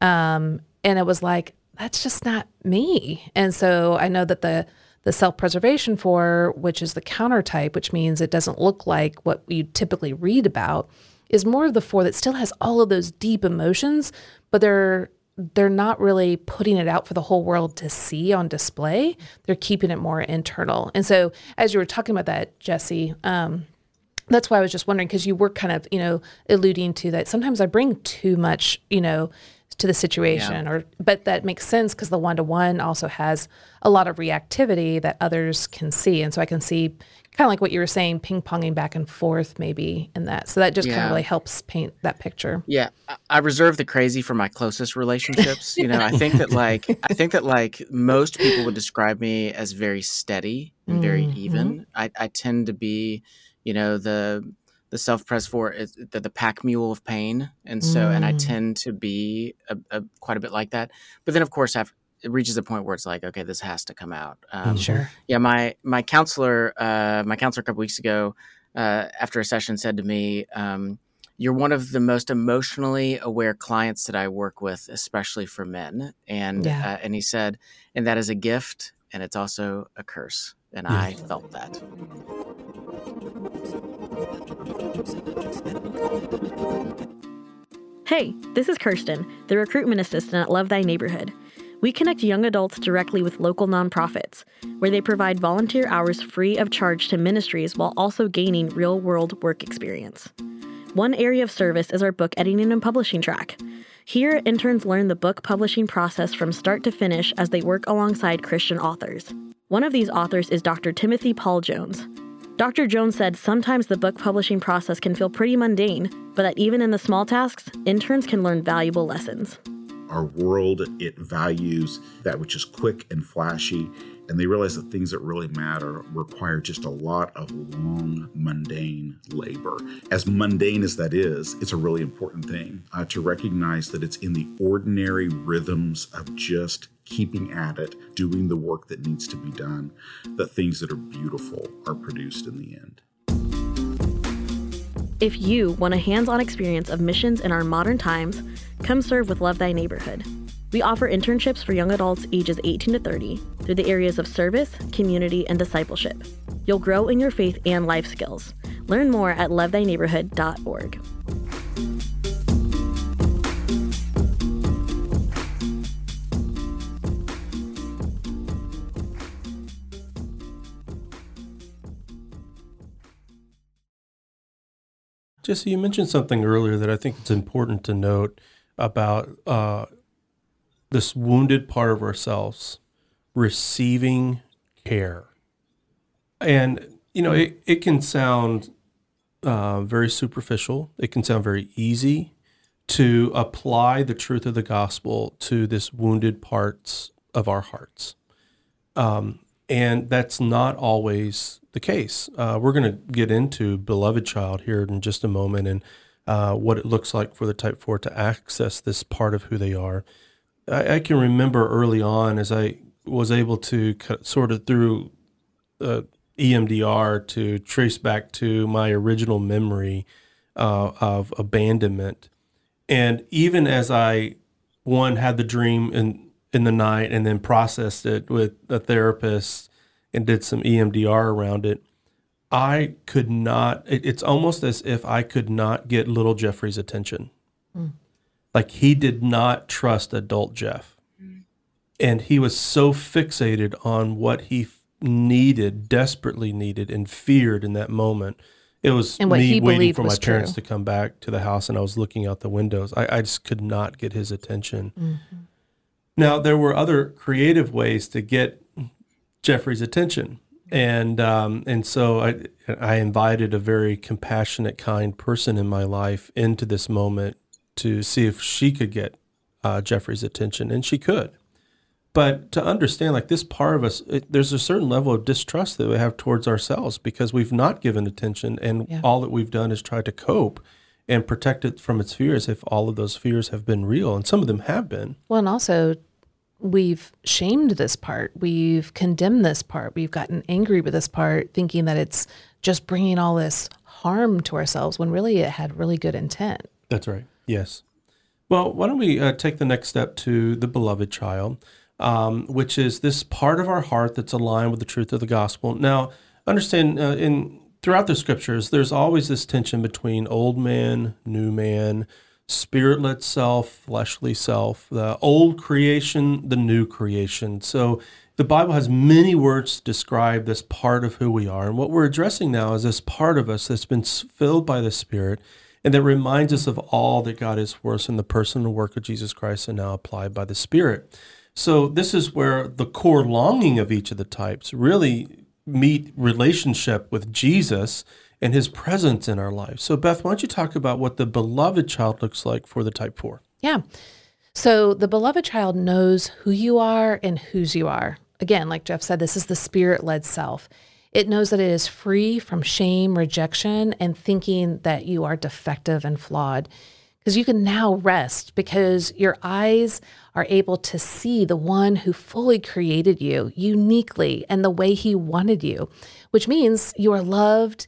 [0.00, 3.30] um, and it was like that's just not me.
[3.34, 4.66] And so i know that the
[5.02, 9.42] the self-preservation for which is the counter type which means it doesn't look like what
[9.46, 10.90] you typically read about
[11.30, 14.12] is more of the four that still has all of those deep emotions
[14.50, 15.10] but they're
[15.54, 19.16] they're not really putting it out for the whole world to see on display.
[19.44, 20.90] They're keeping it more internal.
[20.94, 23.66] And so as you were talking about that jesse um,
[24.30, 27.10] that's why I was just wondering because you were kind of, you know, alluding to
[27.10, 27.26] that.
[27.28, 29.30] Sometimes I bring too much, you know,
[29.78, 33.48] to the situation or but that makes sense because the one-to-one also has
[33.82, 36.22] a lot of reactivity that others can see.
[36.22, 36.94] And so i can see
[37.40, 40.60] kind of like what you were saying ping-ponging back and forth maybe in that so
[40.60, 42.90] that just kind of really helps paint that picture Yeah,
[43.30, 45.78] I- reserve the crazy for my closest relationships.
[45.78, 49.54] You know, I think that like I think that like most people would describe me
[49.54, 51.36] as very steady and very Mhm.
[51.36, 51.86] even.
[51.94, 53.22] I, I tend to be,
[53.64, 54.44] you know, the
[54.90, 55.74] the self pres for
[56.10, 58.38] the, the pack mule of pain, and so and I Mm.
[58.46, 60.90] tend to be a, a, quite a bit like that.
[61.24, 63.84] But then, of course, after it reaches a point where it's like, okay, this has
[63.86, 64.38] to come out.
[64.52, 68.34] Um, sure yeah, my my counselor, uh, my counselor a couple weeks ago,
[68.74, 70.98] uh, after a session, said to me, um,
[71.38, 76.14] "You're one of the most emotionally aware clients that I work with, especially for men."
[76.26, 76.80] And Yeah.
[76.80, 77.58] uh, and he said,
[77.94, 81.00] "And that is a gift, and it's also a curse." And Yeah.
[81.00, 81.80] I felt that.
[88.06, 91.32] Hey, this is Kirsten, the recruitment assistant at Love Thy Neighborhood.
[91.80, 94.44] We connect young adults directly with local nonprofits,
[94.80, 99.42] where they provide volunteer hours free of charge to ministries while also gaining real world
[99.42, 100.28] work experience.
[100.92, 103.58] One area of service is our book editing and publishing track.
[104.04, 108.42] Here, interns learn the book publishing process from start to finish as they work alongside
[108.42, 109.32] Christian authors.
[109.68, 110.92] One of these authors is Dr.
[110.92, 112.06] Timothy Paul Jones.
[112.56, 112.86] Dr.
[112.86, 116.90] Jones said sometimes the book publishing process can feel pretty mundane, but that even in
[116.90, 119.58] the small tasks, interns can learn valuable lessons.
[120.10, 123.88] Our world, it values that which is quick and flashy,
[124.28, 129.18] and they realize that things that really matter require just a lot of long, mundane
[129.32, 129.78] labor.
[130.10, 134.16] As mundane as that is, it's a really important thing uh, to recognize that it's
[134.16, 139.36] in the ordinary rhythms of just keeping at it, doing the work that needs to
[139.36, 139.92] be done,
[140.36, 143.00] that things that are beautiful are produced in the end.
[145.20, 148.42] If you want a hands on experience of missions in our modern times,
[148.82, 150.24] come serve with Love Thy Neighborhood.
[150.72, 154.74] We offer internships for young adults ages 18 to 30 through the areas of service,
[154.92, 156.24] community, and discipleship.
[156.64, 158.54] You'll grow in your faith and life skills.
[158.86, 160.98] Learn more at lovethyneighborhood.org.
[175.50, 178.40] Jesse, you mentioned something earlier that I think it's important to note
[178.78, 179.86] about uh,
[180.92, 182.78] this wounded part of ourselves
[183.34, 184.42] receiving
[184.84, 185.30] care.
[186.40, 188.70] And, you know, it, it can sound
[189.42, 192.32] uh, very superficial, it can sound very easy
[192.86, 198.14] to apply the truth of the gospel to this wounded parts of our hearts.
[198.94, 202.28] Um, and that's not always the case.
[202.36, 205.84] Uh, we're going to get into Beloved Child here in just a moment and
[206.26, 209.56] uh, what it looks like for the Type 4 to access this part of who
[209.56, 210.04] they are.
[210.68, 215.12] I, I can remember early on as I was able to sort of through
[215.80, 216.02] uh,
[216.36, 220.04] EMDR to trace back to my original memory
[220.56, 222.28] uh, of abandonment.
[222.88, 224.34] And even as I,
[224.82, 229.70] one, had the dream in, in the night and then processed it with a therapist
[230.12, 231.82] and did some EMDR around it,
[232.50, 237.30] I could not, it, it's almost as if I could not get little Jeffrey's attention.
[238.54, 240.96] Like he did not trust adult Jeff.
[241.98, 244.66] And he was so fixated on what he
[245.02, 248.40] needed, desperately needed, and feared in that moment.
[248.82, 250.62] It was me waiting for my parents true.
[250.62, 252.94] to come back to the house, and I was looking out the windows.
[252.96, 254.92] I, I just could not get his attention.
[254.98, 255.36] Mm-hmm.
[256.16, 258.62] Now, there were other creative ways to get
[259.42, 260.40] Jeffrey's attention.
[260.72, 262.42] And um, and so I
[262.78, 267.36] I invited a very compassionate, kind person in my life into this moment
[267.76, 269.16] to see if she could get
[269.64, 271.32] uh, Jeffrey's attention, and she could.
[272.12, 275.76] But to understand, like this part of us, it, there's a certain level of distrust
[275.78, 279.00] that we have towards ourselves because we've not given attention, and Yeah.
[279.02, 280.60] all that we've done is try to cope
[281.10, 282.48] and protect it from its fears.
[282.48, 285.40] If all of those fears have been real, and some of them have been, Well,
[285.40, 285.96] and also
[286.60, 288.32] we've shamed this part.
[288.34, 289.94] We've condemned this part.
[289.94, 292.26] We've gotten angry with this part, thinking that it's
[292.62, 296.62] just bringing all this harm to ourselves when really it had really good intent.
[296.88, 297.24] That's right.
[297.46, 297.82] Yes.
[298.48, 301.64] Well, why don't we uh, take the next step to the beloved child,
[301.98, 305.26] um, which is this part of our heart that's aligned with the truth of the
[305.26, 305.74] gospel.
[305.74, 306.10] Now,
[306.46, 312.06] understand uh, in throughout the scriptures, there's always this tension between old man, new man,
[312.48, 317.60] spirit-led self, fleshly self, the old creation, the new creation.
[317.60, 318.00] So
[318.36, 321.68] the Bible has many words to describe this part of who we are.
[321.68, 324.90] And what we're addressing now is this part of us that's been filled by the
[324.90, 325.40] Spirit
[325.84, 328.74] and that reminds us of all that God is for us in the person and
[328.74, 331.18] work of Jesus Christ and now applied by the Spirit.
[331.54, 335.39] So, this is where the core longing of each of the types really
[335.74, 338.04] meet relationship with Jesus
[338.40, 339.80] and his presence in our life.
[339.80, 342.90] So, Beth, why don't you talk about what the beloved child looks like for the
[342.90, 343.42] type four?
[343.60, 343.82] Yeah.
[344.54, 348.18] So, the beloved child knows who you are and whose you are.
[348.40, 350.68] Again, like Jeff said, this is the spirit led self.
[351.12, 356.04] It knows that it is free from shame, rejection, and thinking that you are defective
[356.04, 356.68] and flawed.
[357.20, 360.00] Because you can now rest because your eyes
[360.34, 365.14] are able to see the one who fully created you uniquely and the way he
[365.14, 365.90] wanted you,
[366.30, 367.86] which means you are loved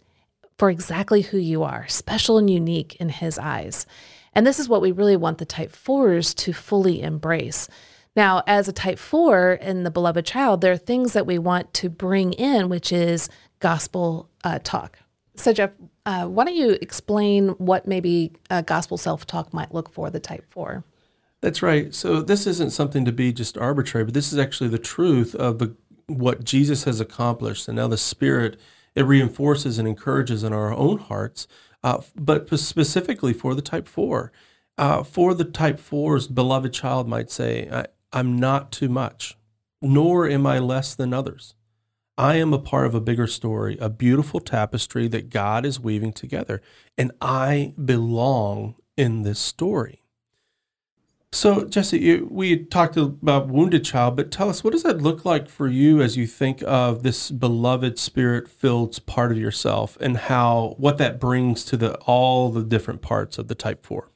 [0.59, 3.87] for exactly who you are, special and unique in his eyes.
[4.35, 7.69] And this is what we really want the type fours to fully embrace.
[8.15, 11.73] Now, as a type four in the beloved child, there are things that we want
[11.75, 14.99] to bring in, which is gospel uh, talk.
[15.35, 15.71] So, Jeff,
[16.05, 18.33] uh, why don't you explain what maybe
[18.67, 20.85] gospel self talk might look for the type four?
[21.41, 21.95] That's right.
[21.95, 25.59] So, this isn't something to be just arbitrary, but this is actually the truth of
[25.59, 25.75] the
[26.07, 27.69] what Jesus has accomplished.
[27.69, 28.59] And now the Spirit
[28.95, 31.47] it reinforces and encourages in our own hearts,
[31.83, 34.33] uh, but specifically for the type four.
[34.79, 39.37] Uh, for the type fours, beloved child might say, I'm not too much,
[39.81, 41.55] nor am I less than others.
[42.19, 46.13] I am a part of a bigger story, a beautiful tapestry that God is weaving
[46.13, 46.61] together,
[46.97, 50.01] and I belong in this story.
[51.35, 55.49] So, Jesse, we talked about wounded child, but tell us what does that look like
[55.49, 60.99] for you as you think of this beloved spirit-filled part of yourself, and how what
[60.99, 64.12] that brings to the all the different parts of the type four.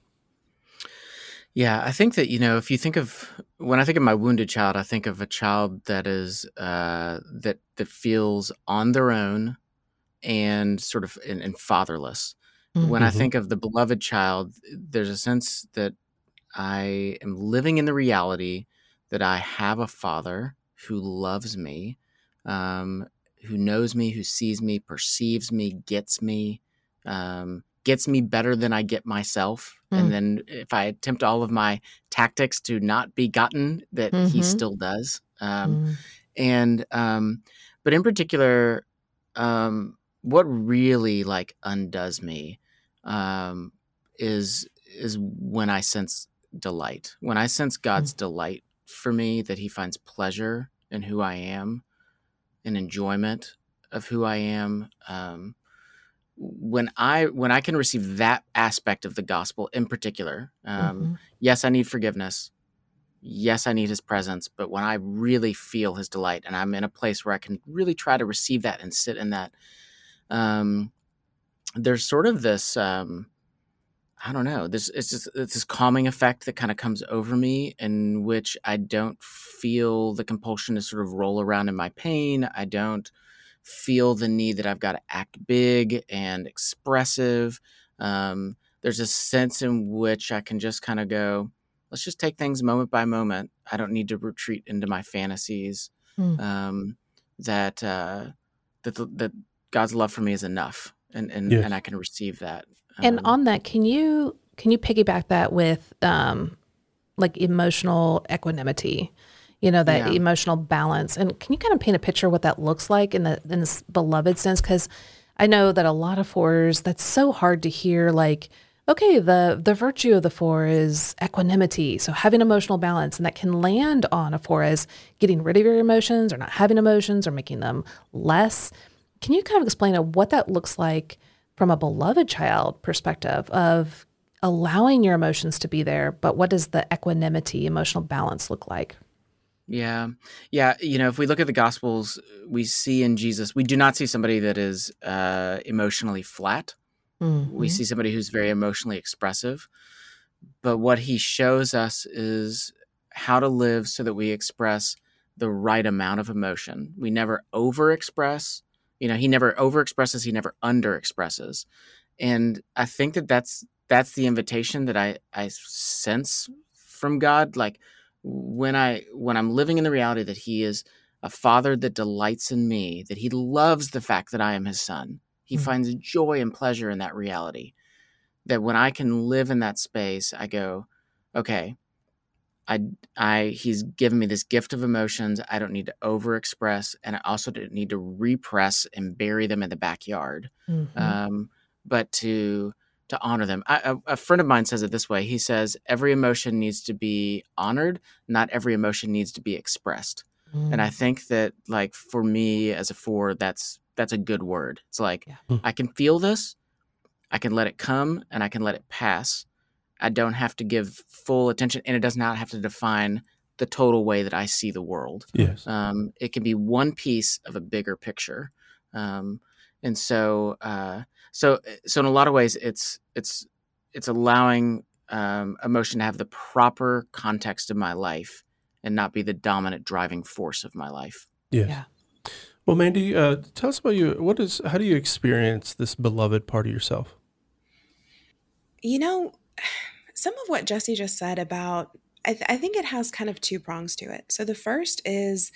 [1.56, 4.12] Yeah, I think that you know, if you think of when I think of my
[4.12, 9.10] wounded child, I think of a child that is uh, that that feels on their
[9.10, 9.56] own
[10.22, 12.34] and sort of and, and fatherless.
[12.76, 12.90] Mm-hmm.
[12.90, 13.18] When I mm-hmm.
[13.18, 15.94] think of the beloved child, there's a sense that
[16.54, 18.66] I am living in the reality
[19.08, 21.96] that I have a father who loves me,
[22.44, 23.06] um,
[23.46, 26.60] who knows me, who sees me, perceives me, gets me,
[27.06, 29.76] um, gets me better than I get myself.
[29.92, 29.98] Mm.
[29.98, 34.26] And then if I attempt all of my tactics to not be gotten, that mm-hmm.
[34.26, 35.22] he still does.
[35.40, 35.94] Um, mm.
[36.36, 37.42] And, um,
[37.84, 38.84] but in particular,
[39.36, 42.58] um, what really like undoes me
[43.04, 43.72] um,
[44.18, 44.68] is
[44.98, 46.26] is when I sense
[46.58, 47.14] delight.
[47.20, 48.16] When I sense God's mm.
[48.16, 51.84] delight for me, that He finds pleasure in who I am,
[52.64, 53.54] and enjoyment
[53.92, 54.88] of who I am.
[55.08, 55.54] Um,
[56.36, 61.14] when I when I can receive that aspect of the gospel in particular, um, mm-hmm.
[61.40, 62.50] yes, I need forgiveness.
[63.20, 64.48] Yes, I need His presence.
[64.48, 67.60] But when I really feel His delight, and I'm in a place where I can
[67.66, 69.52] really try to receive that and sit in that,
[70.30, 70.92] um,
[71.74, 72.76] there's sort of this.
[72.76, 73.26] Um,
[74.24, 74.66] I don't know.
[74.66, 78.56] This it's just it's this calming effect that kind of comes over me, in which
[78.64, 82.48] I don't feel the compulsion to sort of roll around in my pain.
[82.54, 83.10] I don't
[83.66, 87.60] feel the need that I've got to act big and expressive.
[87.98, 91.50] Um, there's a sense in which I can just kind of go,
[91.90, 93.50] let's just take things moment by moment.
[93.70, 95.90] I don't need to retreat into my fantasies.
[96.18, 96.40] Mm.
[96.40, 96.96] Um,
[97.40, 98.28] that uh,
[98.84, 99.32] that that
[99.70, 101.62] God's love for me is enough, and and yes.
[101.62, 102.64] and I can receive that
[102.98, 106.56] and um, on that, can you can you piggyback that with um,
[107.16, 109.12] like emotional equanimity?
[109.60, 110.16] You know that yeah.
[110.16, 113.14] emotional balance, and can you kind of paint a picture of what that looks like
[113.14, 114.60] in the in this beloved sense?
[114.60, 114.88] Because
[115.38, 118.10] I know that a lot of fours that's so hard to hear.
[118.10, 118.50] Like,
[118.86, 123.34] okay, the the virtue of the four is equanimity, so having emotional balance, and that
[123.34, 124.86] can land on a four as
[125.18, 128.70] getting rid of your emotions, or not having emotions, or making them less.
[129.22, 131.18] Can you kind of explain what that looks like?
[131.56, 134.06] from a beloved child perspective of
[134.42, 138.96] allowing your emotions to be there, but what does the equanimity, emotional balance look like?
[139.68, 140.08] Yeah.
[140.50, 140.76] Yeah.
[140.80, 143.96] You know, if we look at the Gospels, we see in Jesus, we do not
[143.96, 146.74] see somebody that is uh, emotionally flat.
[147.20, 147.54] Mm-hmm.
[147.54, 149.68] We see somebody who's very emotionally expressive.
[150.62, 152.72] But what he shows us is
[153.10, 154.96] how to live so that we express
[155.36, 156.94] the right amount of emotion.
[156.96, 158.62] We never overexpress
[158.98, 161.66] you know, he never overexpresses, he never underexpresses.
[162.18, 167.78] And I think that that's that's the invitation that I I sense from God like
[168.26, 170.84] when I when I'm living in the reality that he is
[171.22, 174.80] a father that delights in me, that he loves the fact that I am his
[174.80, 175.20] son.
[175.44, 175.64] He mm-hmm.
[175.64, 177.72] finds joy and pleasure in that reality.
[178.46, 180.86] That when I can live in that space, I go,
[181.34, 181.76] okay,
[182.68, 182.80] I,
[183.16, 185.40] I, he's given me this gift of emotions.
[185.48, 189.62] I don't need to overexpress, and I also don't need to repress and bury them
[189.62, 190.50] in the backyard.
[190.68, 190.98] Mm-hmm.
[190.98, 191.50] Um,
[191.84, 192.72] but to
[193.08, 193.62] to honor them.
[193.66, 195.24] I, a, a friend of mine says it this way.
[195.24, 200.24] He says every emotion needs to be honored, not every emotion needs to be expressed.
[200.54, 200.72] Mm.
[200.72, 204.80] And I think that like for me as a four, that's that's a good word.
[204.88, 205.36] It's like yeah.
[205.48, 205.56] Hmm.
[205.64, 206.56] I can feel this,
[207.30, 209.46] I can let it come, and I can let it pass.
[210.00, 213.22] I don't have to give full attention, and it does not have to define
[213.58, 215.24] the total way that I see the world.
[215.32, 218.52] Yes, um, it can be one piece of a bigger picture.
[218.92, 219.40] Um,
[219.82, 221.02] and so uh,
[221.36, 223.46] so so in a lot of ways it's it's
[223.92, 228.42] it's allowing um, emotion to have the proper context of my life
[228.82, 231.28] and not be the dominant driving force of my life.
[231.50, 231.68] Yes.
[231.68, 231.84] yeah.
[232.64, 236.46] Well mandy uh, tell us about you what is how do you experience this beloved
[236.46, 237.18] part of yourself?
[238.82, 239.32] You know
[240.14, 241.90] some of what jesse just said about
[242.24, 244.32] I, th- I think it has kind of two prongs to it.
[244.32, 245.52] So the first is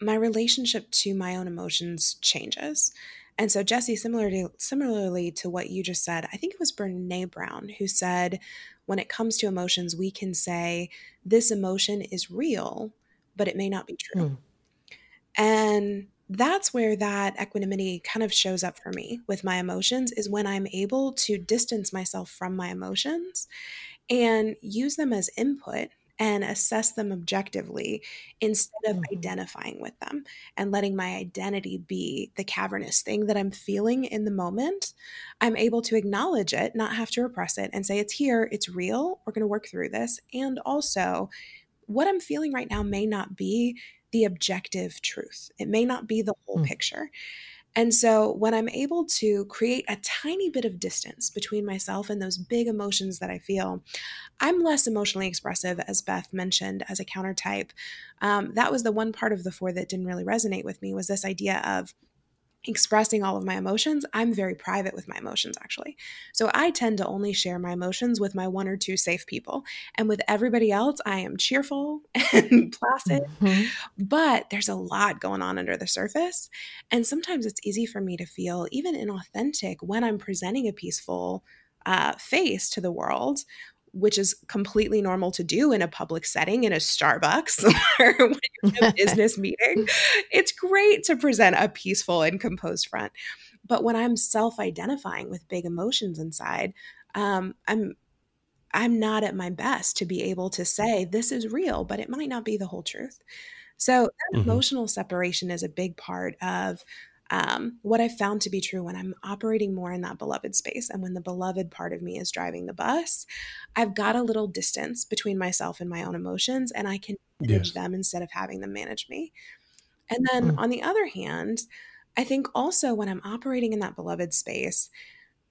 [0.00, 2.92] my relationship to my own emotions changes
[3.38, 7.30] and so, Jesse, similarly, similarly to what you just said, I think it was Brene
[7.30, 8.40] Brown who said,
[8.86, 10.90] when it comes to emotions, we can say,
[11.24, 12.92] this emotion is real,
[13.36, 14.22] but it may not be true.
[14.22, 14.36] Mm.
[15.36, 20.30] And that's where that equanimity kind of shows up for me with my emotions is
[20.30, 23.46] when I'm able to distance myself from my emotions
[24.08, 25.88] and use them as input
[26.18, 28.02] and assess them objectively
[28.40, 29.18] instead of mm-hmm.
[29.18, 30.24] identifying with them
[30.56, 34.94] and letting my identity be the cavernous thing that I'm feeling in the moment.
[35.40, 38.68] I'm able to acknowledge it, not have to repress it, and say, it's here, it's
[38.68, 40.20] real, we're going to work through this.
[40.32, 41.30] And also,
[41.86, 43.78] what I'm feeling right now may not be
[44.12, 46.64] the objective truth, it may not be the whole mm.
[46.64, 47.10] picture.
[47.76, 52.20] And so when I'm able to create a tiny bit of distance between myself and
[52.20, 53.84] those big emotions that I feel,
[54.40, 57.72] I'm less emotionally expressive, as Beth mentioned, as a counter type.
[58.22, 60.94] Um, that was the one part of the four that didn't really resonate with me
[60.94, 61.94] was this idea of
[62.66, 65.96] expressing all of my emotions, I'm very private with my emotions actually.
[66.32, 69.64] So I tend to only share my emotions with my one or two safe people.
[69.96, 72.02] And with everybody else, I am cheerful
[72.32, 73.24] and placid.
[73.40, 73.64] Mm-hmm.
[73.98, 76.48] But there's a lot going on under the surface.
[76.90, 81.44] And sometimes it's easy for me to feel even inauthentic when I'm presenting a peaceful
[81.84, 83.40] uh, face to the world
[83.96, 87.64] which is completely normal to do in a public setting in a Starbucks
[88.00, 89.88] or when you're in a business meeting.
[90.30, 93.12] It's great to present a peaceful and composed front.
[93.66, 96.74] But when I'm self-identifying with big emotions inside,
[97.14, 97.96] um, I'm
[98.74, 102.10] I'm not at my best to be able to say this is real, but it
[102.10, 103.18] might not be the whole truth.
[103.78, 104.50] So that mm-hmm.
[104.50, 106.84] emotional separation is a big part of
[107.30, 110.90] um, what I've found to be true when I'm operating more in that beloved space
[110.90, 113.26] and when the beloved part of me is driving the bus,
[113.74, 117.68] I've got a little distance between myself and my own emotions and I can manage
[117.68, 117.74] yes.
[117.74, 119.32] them instead of having them manage me.
[120.08, 120.58] And then mm.
[120.58, 121.62] on the other hand,
[122.16, 124.88] I think also when I'm operating in that beloved space,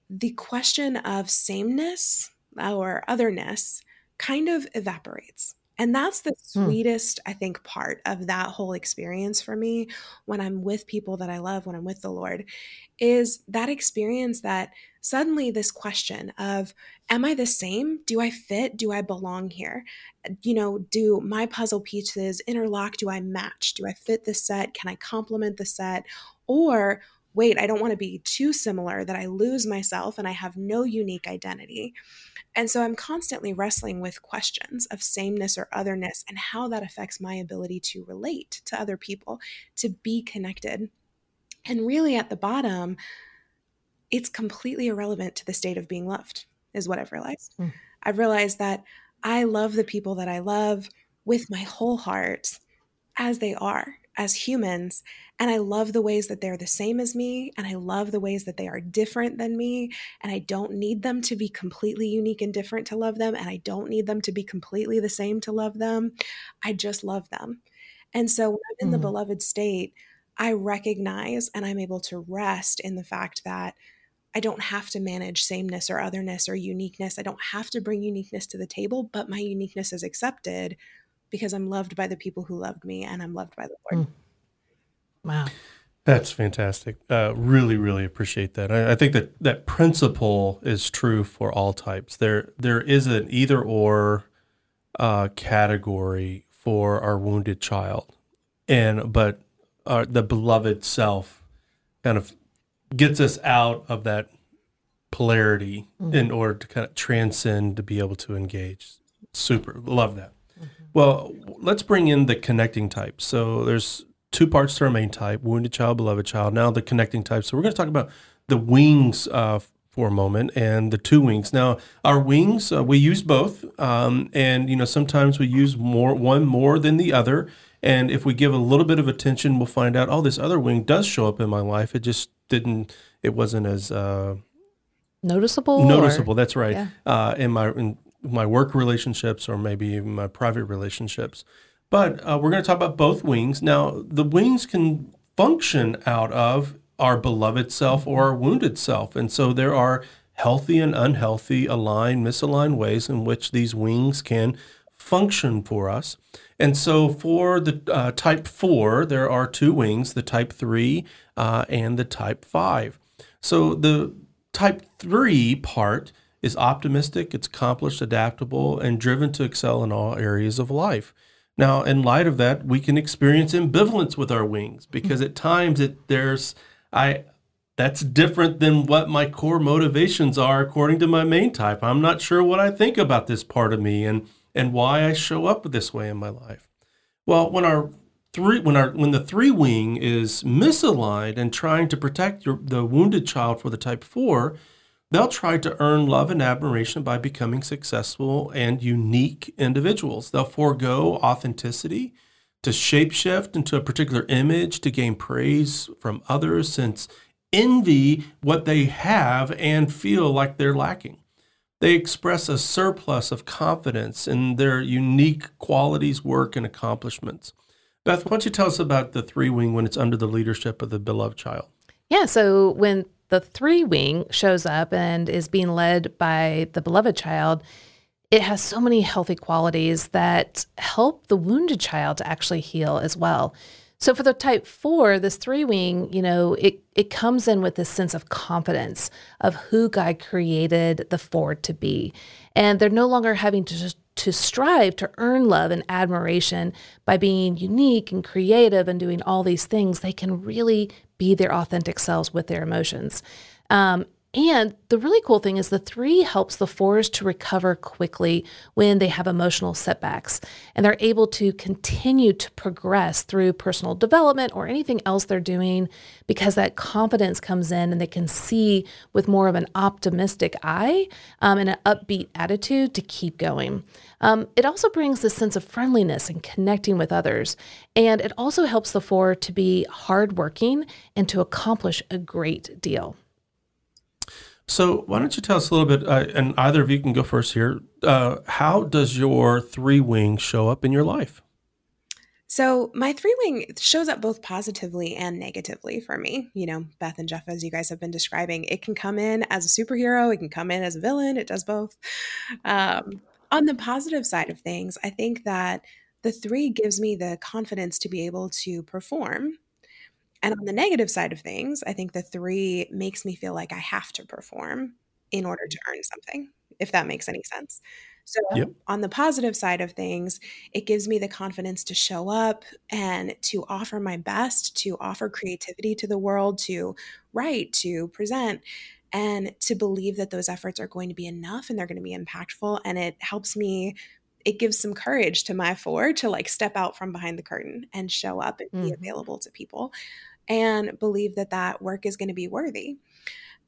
[0.08, 3.82] the question of sameness or otherness
[4.18, 5.56] kind of evaporates.
[5.78, 6.64] And that's the hmm.
[6.64, 9.88] sweetest, I think, part of that whole experience for me
[10.24, 12.44] when I'm with people that I love, when I'm with the Lord,
[12.98, 14.70] is that experience that
[15.02, 16.74] suddenly this question of,
[17.08, 18.00] Am I the same?
[18.06, 18.76] Do I fit?
[18.76, 19.84] Do I belong here?
[20.42, 22.96] You know, do my puzzle pieces interlock?
[22.96, 23.74] Do I match?
[23.74, 24.74] Do I fit the set?
[24.74, 26.04] Can I complement the set?
[26.48, 27.02] Or,
[27.36, 30.56] wait, I don't want to be too similar that I lose myself and I have
[30.56, 31.92] no unique identity.
[32.54, 37.20] And so I'm constantly wrestling with questions of sameness or otherness and how that affects
[37.20, 39.38] my ability to relate to other people,
[39.76, 40.88] to be connected.
[41.66, 42.96] And really, at the bottom,
[44.10, 47.54] it's completely irrelevant to the state of being loved, is what I've realized.
[47.60, 47.72] Mm.
[48.02, 48.84] I've realized that
[49.22, 50.88] I love the people that I love
[51.26, 52.58] with my whole heart
[53.18, 55.02] as they are, as humans.
[55.38, 57.52] And I love the ways that they're the same as me.
[57.56, 59.90] And I love the ways that they are different than me.
[60.22, 63.34] And I don't need them to be completely unique and different to love them.
[63.34, 66.12] And I don't need them to be completely the same to love them.
[66.64, 67.60] I just love them.
[68.14, 69.02] And so when I'm in the mm-hmm.
[69.02, 69.92] beloved state,
[70.38, 73.74] I recognize and I'm able to rest in the fact that
[74.34, 77.18] I don't have to manage sameness or otherness or uniqueness.
[77.18, 80.76] I don't have to bring uniqueness to the table, but my uniqueness is accepted
[81.30, 84.06] because I'm loved by the people who loved me and I'm loved by the Lord.
[84.06, 84.10] Mm.
[85.24, 85.46] Wow.
[86.04, 86.98] That's fantastic.
[87.10, 88.70] Uh, really, really appreciate that.
[88.70, 92.16] I, I, think that that principle is true for all types.
[92.16, 94.24] There, there is an either or
[95.00, 98.14] uh, category for our wounded child,
[98.68, 99.40] and but
[99.84, 101.42] uh, the beloved self
[102.04, 102.32] kind of
[102.94, 104.30] gets us out of that
[105.10, 106.14] polarity mm-hmm.
[106.14, 108.92] in order to kind of transcend to be able to engage.
[109.32, 110.32] Super, love that.
[110.96, 113.20] Well, let's bring in the connecting type.
[113.20, 116.54] So there's two parts to our main type wounded child, beloved child.
[116.54, 117.44] Now the connecting type.
[117.44, 118.08] So we're going to talk about
[118.48, 119.58] the wings uh,
[119.90, 121.52] for a moment and the two wings.
[121.52, 126.14] Now, our wings, uh, we use both, um, and you know sometimes we use more
[126.14, 127.46] one more than the other.
[127.82, 130.58] And if we give a little bit of attention, we'll find out, oh, this other
[130.58, 131.94] wing does show up in my life.
[131.94, 132.96] It just didn't.
[133.22, 134.36] It wasn't as uh,
[135.22, 135.86] noticeable.
[135.86, 136.32] Noticeable.
[136.32, 136.72] Or, that's right.
[136.72, 136.86] Yeah.
[137.04, 137.98] Uh, in my in
[138.32, 141.44] my work relationships or maybe even my private relationships.
[141.90, 143.62] But uh, we're going to talk about both wings.
[143.62, 149.14] Now, the wings can function out of our beloved self or our wounded self.
[149.14, 150.02] And so there are
[150.34, 154.56] healthy and unhealthy, aligned, misaligned ways in which these wings can
[154.96, 156.16] function for us.
[156.58, 161.04] And so for the uh, type 4, there are two wings, the type 3
[161.36, 162.98] uh, and the type 5.
[163.40, 164.14] So the
[164.52, 166.12] type 3 part
[166.46, 171.12] is optimistic, it's accomplished, adaptable, and driven to excel in all areas of life.
[171.58, 175.80] Now, in light of that, we can experience ambivalence with our wings because at times
[175.80, 176.54] it there's
[176.92, 177.24] I
[177.76, 181.82] that's different than what my core motivations are according to my main type.
[181.82, 185.12] I'm not sure what I think about this part of me and and why I
[185.12, 186.68] show up this way in my life.
[187.26, 187.90] Well, when our
[188.32, 192.84] three when our when the three wing is misaligned and trying to protect your, the
[192.84, 194.56] wounded child for the type 4,
[195.10, 200.30] They'll try to earn love and admiration by becoming successful and unique individuals.
[200.30, 202.12] They'll forego authenticity
[202.64, 207.06] to shapeshift into a particular image to gain praise from others, since
[207.52, 211.18] envy what they have and feel like they're lacking.
[211.80, 217.52] They express a surplus of confidence in their unique qualities, work, and accomplishments.
[218.04, 220.82] Beth, why don't you tell us about the three wing when it's under the leadership
[220.82, 221.66] of the beloved child?
[222.08, 227.16] Yeah, so when the three wing shows up and is being led by the beloved
[227.16, 227.62] child,
[228.30, 233.16] it has so many healthy qualities that help the wounded child to actually heal as
[233.16, 233.54] well.
[233.98, 237.76] So for the type four, this three wing, you know, it, it comes in with
[237.76, 239.10] this sense of confidence
[239.40, 242.12] of who God created the four to be.
[242.54, 246.72] And they're no longer having to to strive to earn love and admiration
[247.04, 250.00] by being unique and creative and doing all these things.
[250.00, 253.22] They can really be their authentic selves with their emotions.
[253.70, 254.06] Um,
[254.36, 258.44] and the really cool thing is the three helps the fours to recover quickly
[258.74, 260.42] when they have emotional setbacks.
[260.74, 265.88] And they're able to continue to progress through personal development or anything else they're doing
[266.26, 271.08] because that confidence comes in and they can see with more of an optimistic eye
[271.40, 273.84] um, and an upbeat attitude to keep going.
[274.20, 277.56] Um, it also brings this sense of friendliness and connecting with others.
[277.94, 283.16] And it also helps the four to be hardworking and to accomplish a great deal.
[284.68, 287.12] So, why don't you tell us a little bit, uh, and either of you can
[287.12, 287.80] go first here.
[288.02, 291.40] Uh, how does your three wing show up in your life?
[292.48, 296.50] So, my three wing shows up both positively and negatively for me.
[296.52, 299.44] You know, Beth and Jeff, as you guys have been describing, it can come in
[299.50, 301.96] as a superhero, it can come in as a villain, it does both.
[302.64, 303.20] Um,
[303.56, 305.84] on the positive side of things, I think that
[306.22, 309.58] the three gives me the confidence to be able to perform
[310.42, 313.72] and on the negative side of things, I think the three makes me feel like
[313.72, 314.94] I have to perform
[315.32, 317.80] in order to earn something, if that makes any sense.
[318.24, 318.68] So, yep.
[318.88, 320.40] on the positive side of things,
[320.72, 325.28] it gives me the confidence to show up and to offer my best, to offer
[325.28, 326.96] creativity to the world, to
[327.32, 328.62] write, to present,
[329.16, 332.02] and to believe that those efforts are going to be enough and they're going to
[332.02, 332.80] be impactful.
[332.84, 333.94] And it helps me
[334.44, 337.86] it gives some courage to my four to like step out from behind the curtain
[337.94, 338.92] and show up and be mm-hmm.
[338.92, 339.92] available to people
[340.48, 342.98] and believe that that work is going to be worthy.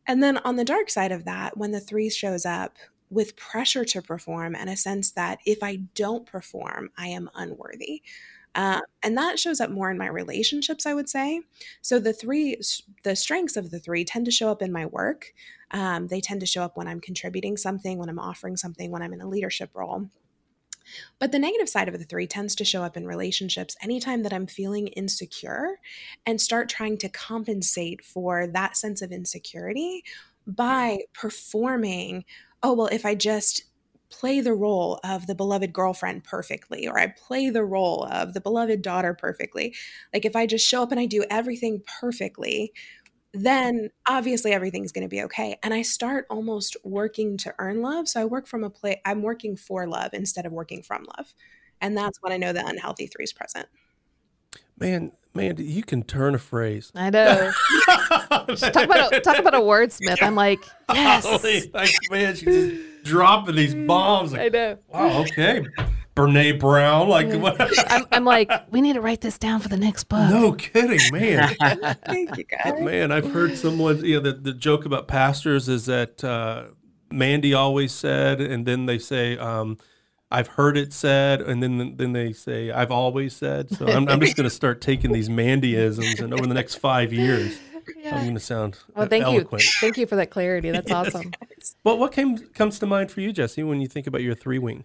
[0.07, 2.76] And then on the dark side of that, when the three shows up
[3.11, 8.03] with pressure to perform and a sense that if I don't perform, I am unworthy.
[8.59, 11.42] Uh, and that shows up more in my relationships, I would say.
[11.80, 12.61] So the three,
[13.04, 15.32] the strengths of the three tend to show up in my work.
[15.70, 19.00] Um, they tend to show up when I'm contributing something, when I'm offering something, when
[19.00, 20.11] I'm in a leadership role.
[21.20, 24.32] But the negative side of the three tends to show up in relationships anytime that
[24.32, 25.78] I'm feeling insecure
[26.26, 30.02] and start trying to compensate for that sense of insecurity
[30.48, 32.24] by performing,
[32.64, 33.67] oh, well, if I just
[34.11, 38.40] play the role of the beloved girlfriend perfectly, or I play the role of the
[38.40, 39.74] beloved daughter perfectly.
[40.12, 42.72] Like if I just show up and I do everything perfectly,
[43.34, 45.59] then obviously everything's going to be okay.
[45.62, 48.09] And I start almost working to earn love.
[48.09, 51.34] So I work from a place, I'm working for love instead of working from love.
[51.80, 53.68] And that's when I know the unhealthy three is present.
[54.78, 56.90] Man, man, you can turn a phrase.
[56.94, 57.52] I know.
[58.28, 60.22] talk about a, talk about a wordsmith.
[60.22, 60.61] I'm like,
[60.92, 61.70] yes.
[61.74, 64.32] like, man, she's just dropping these bombs.
[64.32, 64.78] Like, I know.
[64.88, 65.20] Wow.
[65.22, 65.66] Okay.
[66.18, 67.09] Brene Brown.
[67.09, 67.56] Like, what?
[67.90, 70.28] I'm, I'm like, we need to write this down for the next book.
[70.30, 71.54] no kidding, man.
[72.06, 72.61] Thank you, guys.
[72.64, 76.64] But man, I've heard someone, you know, the, the joke about pastors is that uh,
[77.11, 79.78] Mandy always said, and then they say, um,
[80.30, 83.70] I've heard it said, and then then they say, I've always said.
[83.70, 87.12] So I'm, I'm just going to start taking these Mandyisms, and over the next five
[87.14, 87.59] years,
[88.05, 89.62] I'm going to sound Oh, thank eloquent.
[89.64, 89.70] you.
[89.80, 90.70] Thank you for that clarity.
[90.70, 91.07] That's Yes.
[91.14, 91.32] awesome.
[91.84, 94.59] Well, what came comes to mind for you, Jesse, when you think about your three
[94.59, 94.84] wing?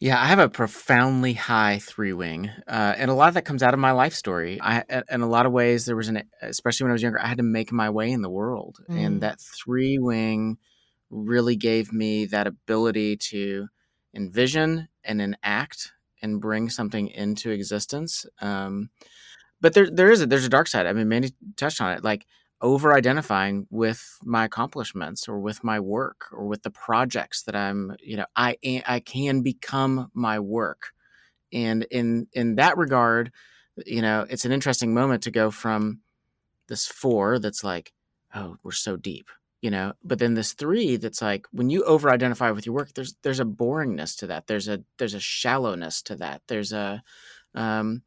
[0.00, 3.64] Yeah, I have a profoundly high three wing, uh, and a lot of that comes
[3.64, 4.60] out of my life story.
[4.62, 7.26] I, in a lot of ways, there was an, especially when I was younger, I
[7.26, 9.04] had to make my way in the world, Mm.
[9.06, 10.58] and that three wing
[11.10, 13.66] really gave me that ability to
[14.14, 15.90] envision and enact
[16.22, 18.24] and bring something into existence.
[18.40, 18.90] Um,
[19.60, 20.86] but there, there is a there's a dark side.
[20.86, 22.26] I mean, Mandy touched on it, like
[22.60, 27.96] over identifying with my accomplishments or with my work or with the projects that I'm,
[28.00, 28.56] you know, I
[28.86, 30.92] I can become my work.
[31.52, 33.32] And in in that regard,
[33.86, 36.00] you know, it's an interesting moment to go from
[36.68, 37.92] this 4 that's like,
[38.34, 39.30] oh, we're so deep,
[39.62, 42.92] you know, but then this 3 that's like when you over identify with your work,
[42.94, 44.46] there's there's a boringness to that.
[44.46, 46.42] There's a there's a shallowness to that.
[46.48, 47.02] There's a
[47.54, 48.02] um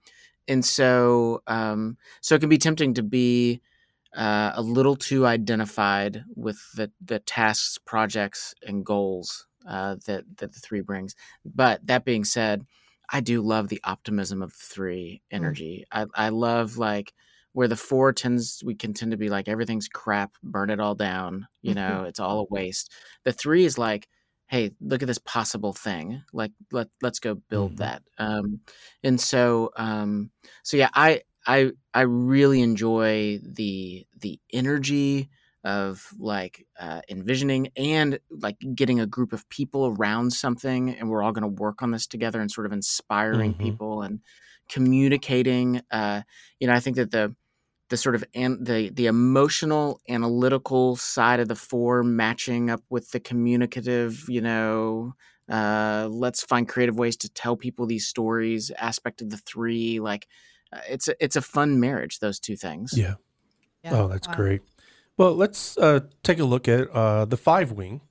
[0.48, 3.62] and so um so it can be tempting to be
[4.16, 10.54] uh, a little too identified with the the tasks, projects, and goals uh, that that
[10.54, 11.16] the three brings.
[11.46, 12.66] But that being said,
[13.10, 15.86] I do love the optimism of the three energy.
[15.92, 17.14] I I love like
[17.54, 20.96] where the four tends we can tend to be like everything's crap, burn it all
[20.96, 21.48] down.
[21.62, 22.92] You know, it's all a waste.
[23.24, 24.08] The three is like.
[24.52, 26.24] Hey, look at this possible thing.
[26.34, 27.80] Like, let let's go build Mhm.
[27.80, 28.04] that.
[28.20, 28.62] Um,
[29.04, 30.32] and so, um,
[30.64, 35.30] so yeah, I I I really enjoy the the energy
[35.64, 41.24] of like uh, envisioning and like getting a group of people around something, and we're
[41.24, 43.56] all going to work on this together, and sort of inspiring Mhm.
[43.56, 44.20] people and
[44.70, 45.82] communicating.
[45.92, 46.24] Uh,
[46.60, 47.36] you know, I think that the
[47.92, 53.12] the sort of an, the the emotional analytical side of the four matching up with
[53.12, 55.14] the communicative you know
[55.50, 60.28] uh, let's find creative ways to tell people these stories aspect of the three like
[60.74, 63.16] uh, it's a, it's a fun marriage those two things Yeah.
[63.84, 63.96] Yeah.
[63.96, 64.36] Oh, that's Wow.
[64.36, 64.62] great.
[65.18, 68.02] Well, let's uh, take a look at uh, the five wing.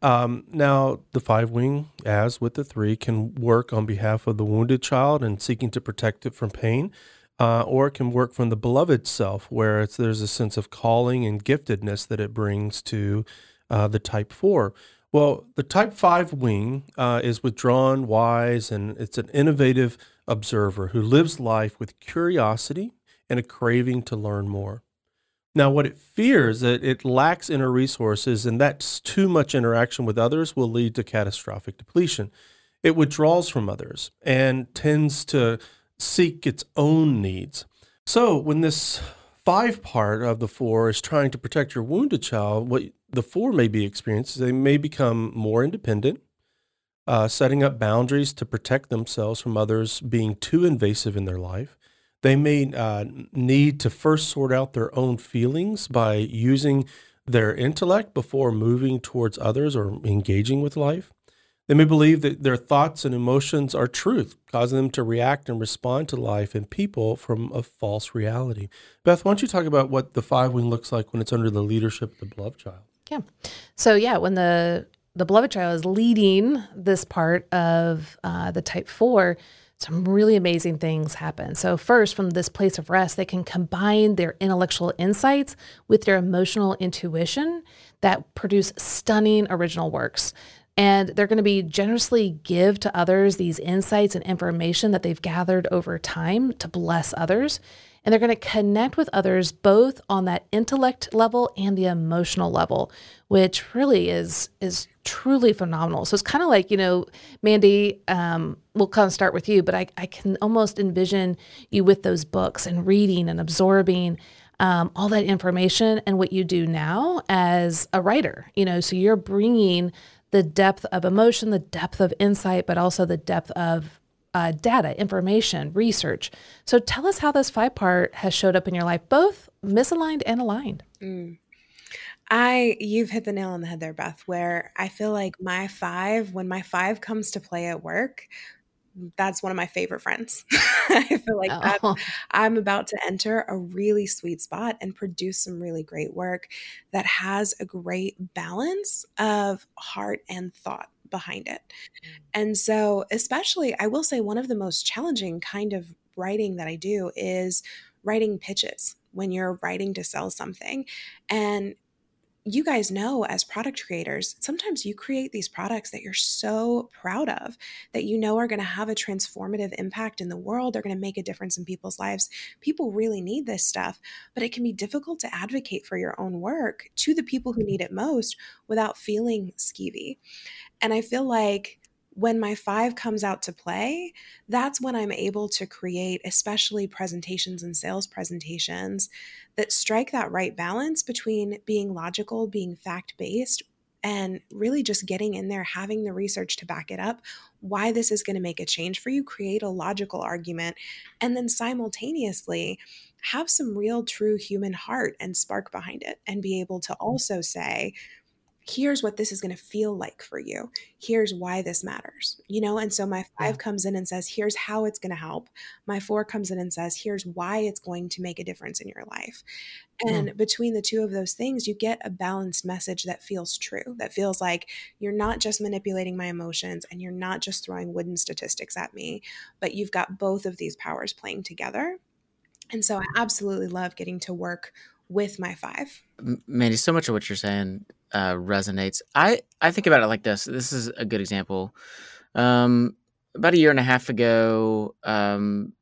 [0.00, 4.44] Um, now, the five wing, as with the three, can work on behalf of the
[4.44, 6.92] wounded child and seeking to protect it from pain,
[7.38, 10.70] uh, or it can work from the beloved self, where it's, there's a sense of
[10.70, 13.24] calling and giftedness that it brings to
[13.70, 14.74] uh, the type four.
[15.12, 21.00] Well, the type five wing uh, is withdrawn, wise, and it's an innovative observer who
[21.00, 22.92] lives life with curiosity
[23.30, 24.82] and a craving to learn more.
[25.54, 30.04] Now, what it fears is that it lacks inner resources, and that's too much interaction
[30.04, 32.30] with others will lead to catastrophic depletion.
[32.82, 35.58] It withdraws from others and tends to
[35.98, 37.64] seek its own needs.
[38.06, 39.00] So, when this
[39.44, 43.52] five part of the four is trying to protect your wounded child, what the four
[43.52, 46.20] may be experiencing, is they may become more independent,
[47.06, 51.78] uh, setting up boundaries to protect themselves from others being too invasive in their life.
[52.22, 56.86] They may uh, need to first sort out their own feelings by using
[57.26, 61.12] their intellect before moving towards others or engaging with life.
[61.68, 65.60] They may believe that their thoughts and emotions are truth, causing them to react and
[65.60, 68.68] respond to life and people from a false reality.
[69.04, 71.50] Beth, why don't you talk about what the five wing looks like when it's under
[71.50, 72.80] the leadership of the beloved child?
[73.10, 73.20] Yeah.
[73.76, 78.88] So yeah, when the the beloved child is leading this part of uh, the type
[78.88, 79.36] four,
[79.78, 81.54] some really amazing things happen.
[81.54, 85.54] So first, from this place of rest, they can combine their intellectual insights
[85.86, 87.62] with their emotional intuition
[88.00, 90.32] that produce stunning original works.
[90.78, 95.20] And they're going to be generously give to others these insights and information that they've
[95.20, 97.58] gathered over time to bless others.
[98.04, 102.50] And they're going to connect with others both on that intellect level and the emotional
[102.50, 102.92] level
[103.26, 106.04] which really is is truly phenomenal.
[106.04, 107.06] So it's kind of like you know
[107.42, 111.36] mandy um, we'll kind of start with you but I, I can almost envision
[111.70, 114.18] you with those books and reading and absorbing
[114.60, 118.80] um, all that information and what you do now as a writer you know?
[118.80, 119.92] So you're bringing
[120.30, 124.00] the depth of emotion the depth of insight but also the depth of
[124.34, 126.30] uh, data, information, research.
[126.64, 130.22] So tell us how this five part has showed up in your life, both misaligned
[130.26, 130.84] and aligned.
[131.00, 131.38] Mm.
[132.30, 135.66] I you've hit the nail on the head there, Beth, where I feel like my
[135.66, 138.28] five, when my five comes to play at work,
[139.16, 140.44] that's one of my favorite friends.
[140.88, 141.50] I feel like
[141.82, 141.96] Oh,
[142.30, 146.48] I'm about to enter a really sweet spot and produce some really great work
[146.92, 151.60] that has a great balance of heart and thought behind it.
[151.68, 152.08] Mm.
[152.34, 156.68] And so, especially, I will say one of the most challenging kind of writing that
[156.68, 157.62] I do is
[158.04, 160.84] writing pitches when you're writing to sell something.
[161.28, 161.74] And
[162.54, 167.28] you guys know as product creators, sometimes you create these products that you're so proud
[167.28, 167.56] of
[167.92, 170.72] that you know are going to have a transformative impact in the world.
[170.72, 172.28] They're going to make a difference in people's lives.
[172.60, 174.00] People really need this stuff,
[174.34, 177.64] but it can be difficult to advocate for your own work to the people who
[177.64, 178.36] need it most
[178.66, 180.18] without feeling skeevy.
[180.80, 181.78] And I feel like
[182.18, 184.12] when my five comes out to play,
[184.48, 189.08] that's when I'm able to create, especially presentations and sales presentations
[189.56, 193.62] that strike that right balance between being logical, being fact based,
[194.02, 197.20] and really just getting in there, having the research to back it up,
[197.60, 200.76] why this is going to make a change for you, create a logical argument,
[201.20, 202.80] and then simultaneously
[203.30, 206.96] have some real, true human heart and spark behind it, and be able to mm.
[206.98, 207.94] also say,
[208.68, 210.70] here's what this is going to feel like for you.
[210.98, 212.78] Here's why this matters, you know?
[212.78, 213.62] And so my five yeah.
[213.62, 215.48] comes in and says, here's how it's going to help.
[215.86, 218.88] My four comes in and says, here's why it's going to make a difference in
[218.88, 219.42] your life.
[220.06, 223.96] And between the two of those things, you get a balanced message that feels true,
[223.96, 224.68] that feels like
[225.00, 229.22] you're not just manipulating my emotions and you're not just throwing wooden statistics at me,
[229.60, 231.98] but you've got both of these powers playing together.
[232.70, 234.72] And so I absolutely love getting to work
[235.08, 236.02] with my five.
[236.46, 239.00] Mandy, so much of what you're saying uh, resonates.
[239.14, 240.44] I I think about it like this.
[240.44, 241.74] This is a good example.
[242.34, 242.96] Um,
[243.34, 245.72] about a year and a half ago, um,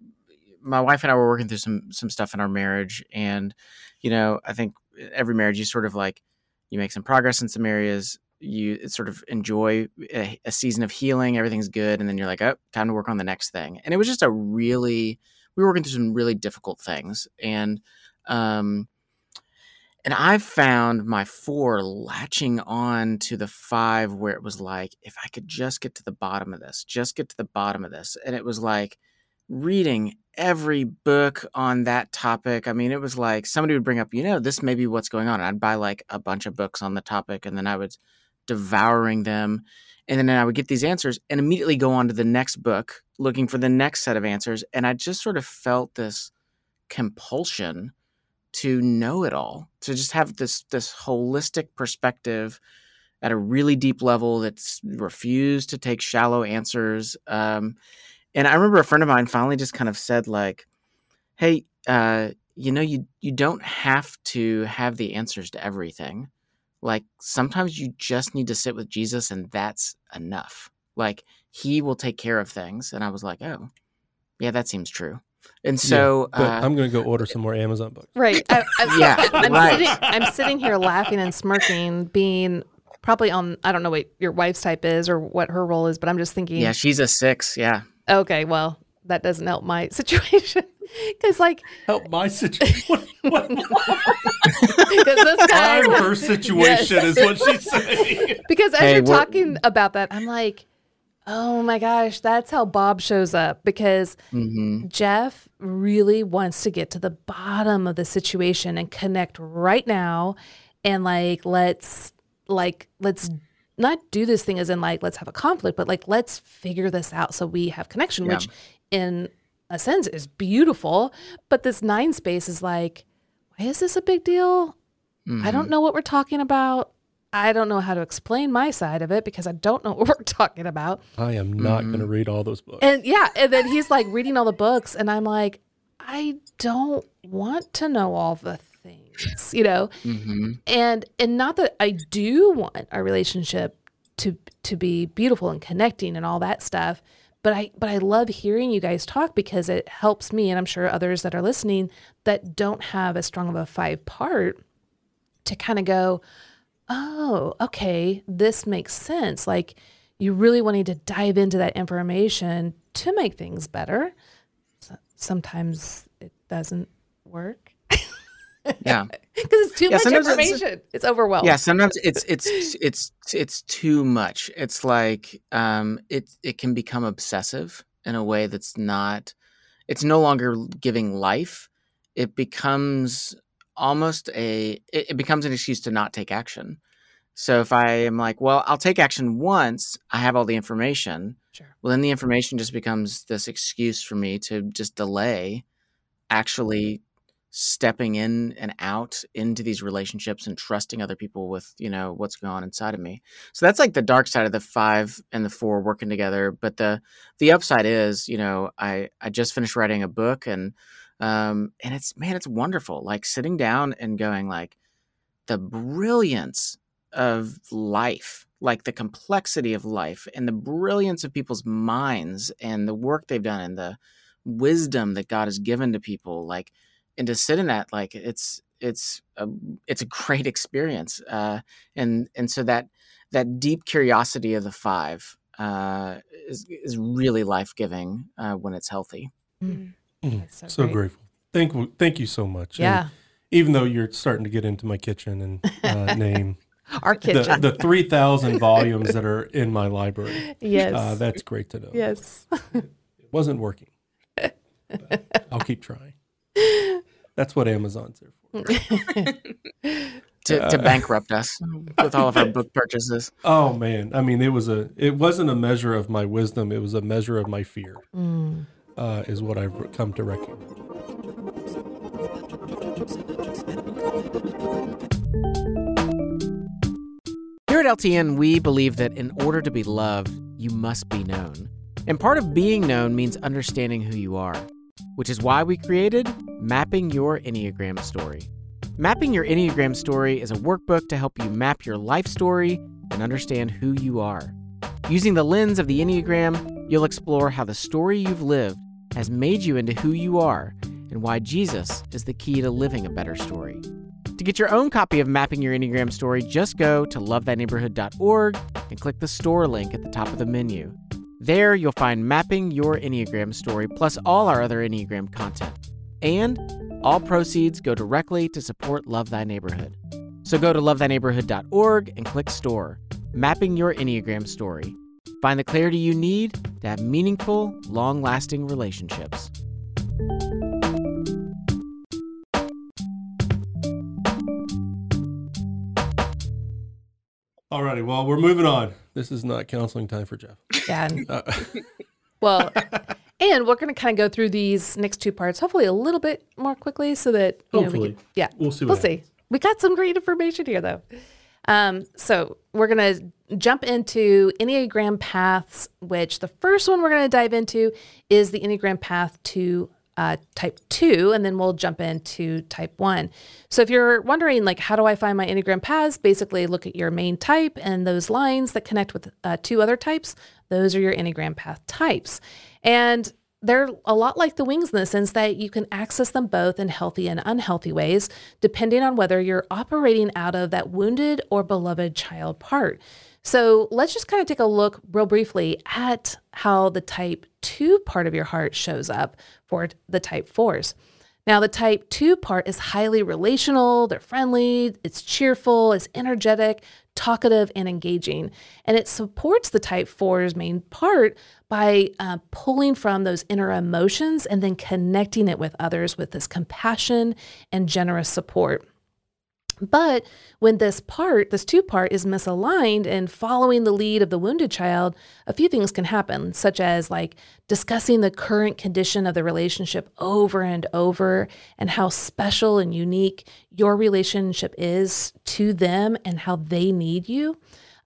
[0.62, 3.54] my wife and I were working through some some stuff in our marriage, and
[4.00, 4.74] you know, I think
[5.12, 6.22] every marriage you sort of like
[6.70, 8.18] you make some progress in some areas.
[8.38, 11.38] You sort of enjoy a, a season of healing.
[11.38, 13.80] Everything's good, and then you're like, oh, time to work on the next thing.
[13.84, 15.18] And it was just a really
[15.56, 17.80] we were working through some really difficult things, and
[18.28, 18.88] um,
[20.06, 25.16] and I've found my four latching on to the five where it was like, if
[25.24, 27.90] I could just get to the bottom of this, just get to the bottom of
[27.90, 28.16] this.
[28.24, 28.98] And it was like
[29.48, 32.68] reading every book on that topic.
[32.68, 35.08] I mean, it was like somebody would bring up, you know, this may be what's
[35.08, 35.40] going on.
[35.40, 37.96] And I'd buy like a bunch of books on the topic and then I would
[38.46, 39.64] devouring them.
[40.06, 43.02] And then I would get these answers and immediately go on to the next book
[43.18, 44.62] looking for the next set of answers.
[44.72, 46.30] And I just sort of felt this
[46.88, 47.90] compulsion
[48.56, 52.60] to know it all, to just have this this holistic perspective
[53.22, 57.16] at a really deep level that's refused to take shallow answers.
[57.26, 57.76] Um,
[58.34, 60.66] and I remember a friend of mine finally just kind of said like,
[61.36, 66.28] "Hey, uh, you know, you you don't have to have the answers to everything.
[66.82, 70.70] Like sometimes you just need to sit with Jesus, and that's enough.
[70.96, 73.70] Like He will take care of things." And I was like, "Oh,
[74.40, 75.20] yeah, that seems true."
[75.64, 78.08] And so yeah, uh, I'm going to go order some more Amazon books.
[78.14, 78.42] Right.
[78.50, 79.28] I, I, yeah.
[79.32, 79.72] I'm, right.
[79.72, 82.62] Sitting, I'm sitting here laughing and smirking, being
[83.02, 85.98] probably on, I don't know what your wife's type is or what her role is,
[85.98, 86.58] but I'm just thinking.
[86.58, 87.56] Yeah, she's a six.
[87.56, 87.82] Yeah.
[88.08, 88.44] Okay.
[88.44, 90.62] Well, that doesn't help my situation.
[91.08, 93.04] Because, like, help my situation.
[94.88, 97.16] Because this guy, I'm her situation yes.
[97.16, 98.36] is what she's saying.
[98.48, 100.64] Because as hey, you're talking about that, I'm like,
[101.28, 104.86] Oh my gosh, that's how Bob shows up because mm-hmm.
[104.86, 110.36] Jeff really wants to get to the bottom of the situation and connect right now
[110.84, 112.12] and like let's
[112.46, 113.28] like let's
[113.76, 116.90] not do this thing as in like let's have a conflict, but like let's figure
[116.90, 118.34] this out so we have connection, yeah.
[118.34, 118.48] which
[118.90, 119.28] in
[119.68, 121.12] a sense is beautiful.
[121.48, 123.04] But this nine space is like,
[123.56, 124.76] why is this a big deal?
[125.28, 125.46] Mm-hmm.
[125.46, 125.70] I don't mm-hmm.
[125.70, 126.92] know what we're talking about.
[127.32, 130.08] I don't know how to explain my side of it because I don't know what
[130.08, 131.00] we're talking about.
[131.18, 131.90] I am not mm-hmm.
[131.90, 132.78] going to read all those books.
[132.82, 135.60] And yeah, and then he's like reading all the books, and I'm like,
[136.00, 139.90] I don't want to know all the things, you know.
[140.04, 140.52] Mm-hmm.
[140.66, 143.76] And and not that I do want our relationship
[144.18, 147.02] to to be beautiful and connecting and all that stuff,
[147.42, 150.64] but I but I love hearing you guys talk because it helps me, and I'm
[150.64, 151.90] sure others that are listening
[152.24, 154.58] that don't have as strong of a five part
[155.44, 156.20] to kind of go
[156.88, 159.46] oh, okay, this makes sense.
[159.46, 159.74] Like
[160.18, 164.12] you really wanting to dive into that information to make things better.
[164.80, 166.88] So sometimes it doesn't
[167.24, 167.72] work.
[168.84, 172.48] yeah because it's too yeah, much information it's, it's, overwhelming yeah sometimes it's it's
[172.80, 178.48] it's it's too much it's like um it it can become obsessive in a way
[178.48, 179.34] that's not
[179.86, 181.68] it's no longer giving life
[182.16, 183.36] it becomes
[183.76, 186.78] almost a it, it becomes an excuse to not take action.
[187.34, 191.36] So if I am like, well, I'll take action once, I have all the information.
[191.52, 191.66] Sure.
[191.82, 195.64] Well, then the information just becomes this excuse for me to just delay
[196.30, 197.02] actually
[197.50, 202.36] stepping in and out into these relationships and trusting other people with you know what's
[202.36, 203.22] going on inside of me
[203.54, 206.76] so that's like the dark side of the five and the four working together but
[206.76, 207.00] the
[207.38, 210.74] the upside is you know i i just finished writing a book and
[211.20, 214.76] um and it's man it's wonderful like sitting down and going like
[215.46, 216.76] the brilliance
[217.12, 222.94] of life like the complexity of life and the brilliance of people's minds and the
[222.94, 223.96] work they've done and the
[224.44, 226.72] wisdom that god has given to people like
[227.16, 229.48] and to sit in that like it's it's a
[229.86, 231.60] it's a great experience uh,
[231.94, 232.88] and and so that
[233.32, 236.16] that deep curiosity of the five uh,
[236.48, 239.30] is is really life giving uh, when it's healthy.
[239.62, 239.94] Mm.
[240.24, 240.52] Mm.
[240.52, 241.22] So, so grateful.
[241.52, 242.78] Thank you, thank you so much.
[242.78, 243.02] Yeah.
[243.02, 243.10] And
[243.50, 246.56] even though you're starting to get into my kitchen and uh, name
[247.02, 250.56] our kitchen, the, the three thousand volumes that are in my library.
[250.60, 251.90] Yes, uh, that's great to know.
[251.92, 252.90] Yes, it
[253.32, 253.88] wasn't working.
[255.50, 256.14] I'll keep trying.
[257.34, 258.62] That's what Amazon's there for.
[260.46, 261.58] to, to bankrupt us
[262.02, 263.32] with all of our book purchases.
[263.44, 266.80] Oh man, I mean, it was a it wasn't a measure of my wisdom; it
[266.80, 267.96] was a measure of my fear.
[268.14, 268.66] Mm.
[268.96, 270.58] Uh, is what I've come to recognize.
[277.68, 281.68] Here at LTN, we believe that in order to be loved, you must be known.
[282.06, 284.56] And part of being known means understanding who you are
[285.16, 288.42] which is why we created Mapping Your Enneagram Story.
[288.96, 292.74] Mapping Your Enneagram Story is a workbook to help you map your life story
[293.10, 294.54] and understand who you are.
[295.08, 298.78] Using the lens of the Enneagram, you'll explore how the story you've lived
[299.16, 303.06] has made you into who you are and why Jesus is the key to living
[303.06, 303.80] a better story.
[304.36, 308.58] To get your own copy of Mapping Your Enneagram Story, just go to lovethyneighborhood.org
[308.90, 310.94] and click the store link at the top of the menu.
[311.40, 315.72] There, you'll find Mapping Your Enneagram Story plus all our other Enneagram content.
[316.20, 316.58] And
[317.02, 319.96] all proceeds go directly to support Love Thy Neighborhood.
[320.42, 323.00] So go to lovethyneighborhood.org and click Store,
[323.32, 324.94] Mapping Your Enneagram Story.
[325.42, 329.50] Find the clarity you need to have meaningful, long lasting relationships.
[337.70, 338.94] Alrighty, well, we're moving on.
[339.14, 340.56] This is not counseling time for Jeff.
[340.88, 341.08] Yeah.
[341.28, 341.42] Uh,
[342.40, 342.70] well,
[343.40, 346.20] and we're going to kind of go through these next two parts, hopefully a little
[346.20, 348.84] bit more quickly, so that you hopefully, know, we can, yeah, we'll see.
[348.84, 349.24] we'll happens.
[349.24, 349.32] see.
[349.50, 351.02] We got some great information here, though.
[351.68, 357.22] Um, so we're going to jump into Enneagram paths, which the first one we're going
[357.22, 357.92] to dive into
[358.28, 363.30] is the Enneagram path to uh, type two, and then we'll jump into type one.
[363.70, 366.16] So if you're wondering, like, how do I find my Enneagram paths?
[366.16, 369.96] Basically, look at your main type and those lines that connect with uh, two other
[369.96, 370.34] types.
[370.68, 372.40] Those are your Enneagram path types.
[372.82, 373.30] And
[373.62, 376.78] they're a lot like the wings in the sense that you can access them both
[376.78, 378.28] in healthy and unhealthy ways,
[378.60, 383.00] depending on whether you're operating out of that wounded or beloved child part.
[383.46, 388.00] So let's just kind of take a look real briefly at how the type 2
[388.00, 389.36] part of your heart shows up
[389.66, 390.94] for the type 4s.
[391.46, 396.82] Now, the type 2 part is highly relational, they're friendly, it's cheerful, it's energetic,
[397.14, 398.50] talkative, and engaging.
[398.84, 401.38] And it supports the type 4's main part
[401.68, 406.48] by uh, pulling from those inner emotions and then connecting it with others with this
[406.48, 407.36] compassion
[407.70, 408.88] and generous support.
[409.80, 410.24] But
[410.58, 414.70] when this part, this two part, is misaligned and following the lead of the wounded
[414.70, 415.14] child,
[415.46, 417.36] a few things can happen, such as like
[417.68, 421.48] discussing the current condition of the relationship over and over
[421.78, 427.58] and how special and unique your relationship is to them and how they need you.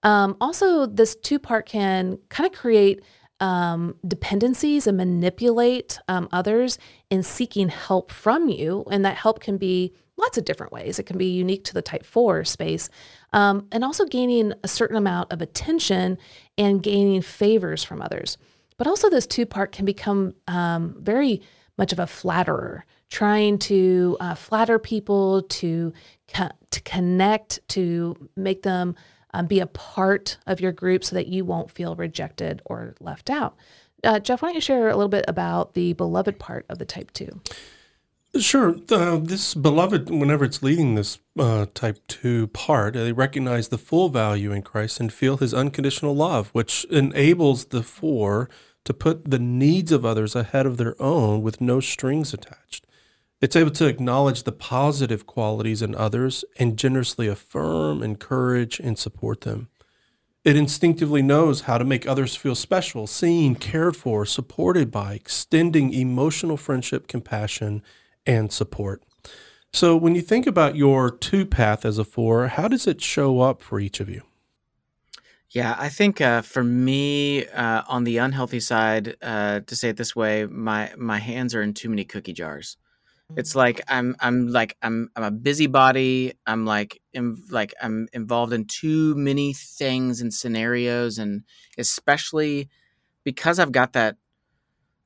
[0.03, 3.01] Um, also, this two part can kind of create
[3.39, 6.77] um, dependencies and manipulate um, others
[7.09, 8.85] in seeking help from you.
[8.91, 10.99] And that help can be lots of different ways.
[10.99, 12.89] It can be unique to the type 4 space.
[13.33, 16.17] Um, and also gaining a certain amount of attention
[16.57, 18.37] and gaining favors from others.
[18.77, 21.41] But also, this two part can become um, very
[21.77, 25.93] much of a flatterer, trying to uh, flatter people, to,
[26.33, 28.95] co- to connect, to make them
[29.33, 33.29] um, be a part of your group so that you won't feel rejected or left
[33.29, 33.55] out.
[34.03, 36.85] Uh, Jeff, why don't you share a little bit about the beloved part of the
[36.85, 37.39] type 2?
[38.39, 38.75] Sure.
[38.89, 44.07] Uh, this beloved, whenever it's leading this uh, type 2 part, they recognize the full
[44.07, 48.49] value in Christ and feel his unconditional love, which enables the four
[48.85, 52.87] to put the needs of others ahead of their own with no strings attached.
[53.41, 59.41] It's able to acknowledge the positive qualities in others and generously affirm, encourage, and support
[59.41, 59.67] them.
[60.45, 65.93] It instinctively knows how to make others feel special, seen, cared for, supported by, extending
[65.93, 67.83] emotional friendship, compassion,
[68.25, 69.03] and support.
[69.73, 73.39] So, when you think about your two path as a four, how does it show
[73.39, 74.23] up for each of you?
[75.51, 79.97] Yeah, I think uh, for me, uh, on the unhealthy side, uh, to say it
[79.97, 82.77] this way, my my hands are in too many cookie jars.
[83.37, 86.33] It's like I'm I'm like I'm I'm a busybody.
[86.45, 91.43] I'm like in, like I'm involved in too many things and scenarios, and
[91.77, 92.69] especially
[93.23, 94.17] because I've got that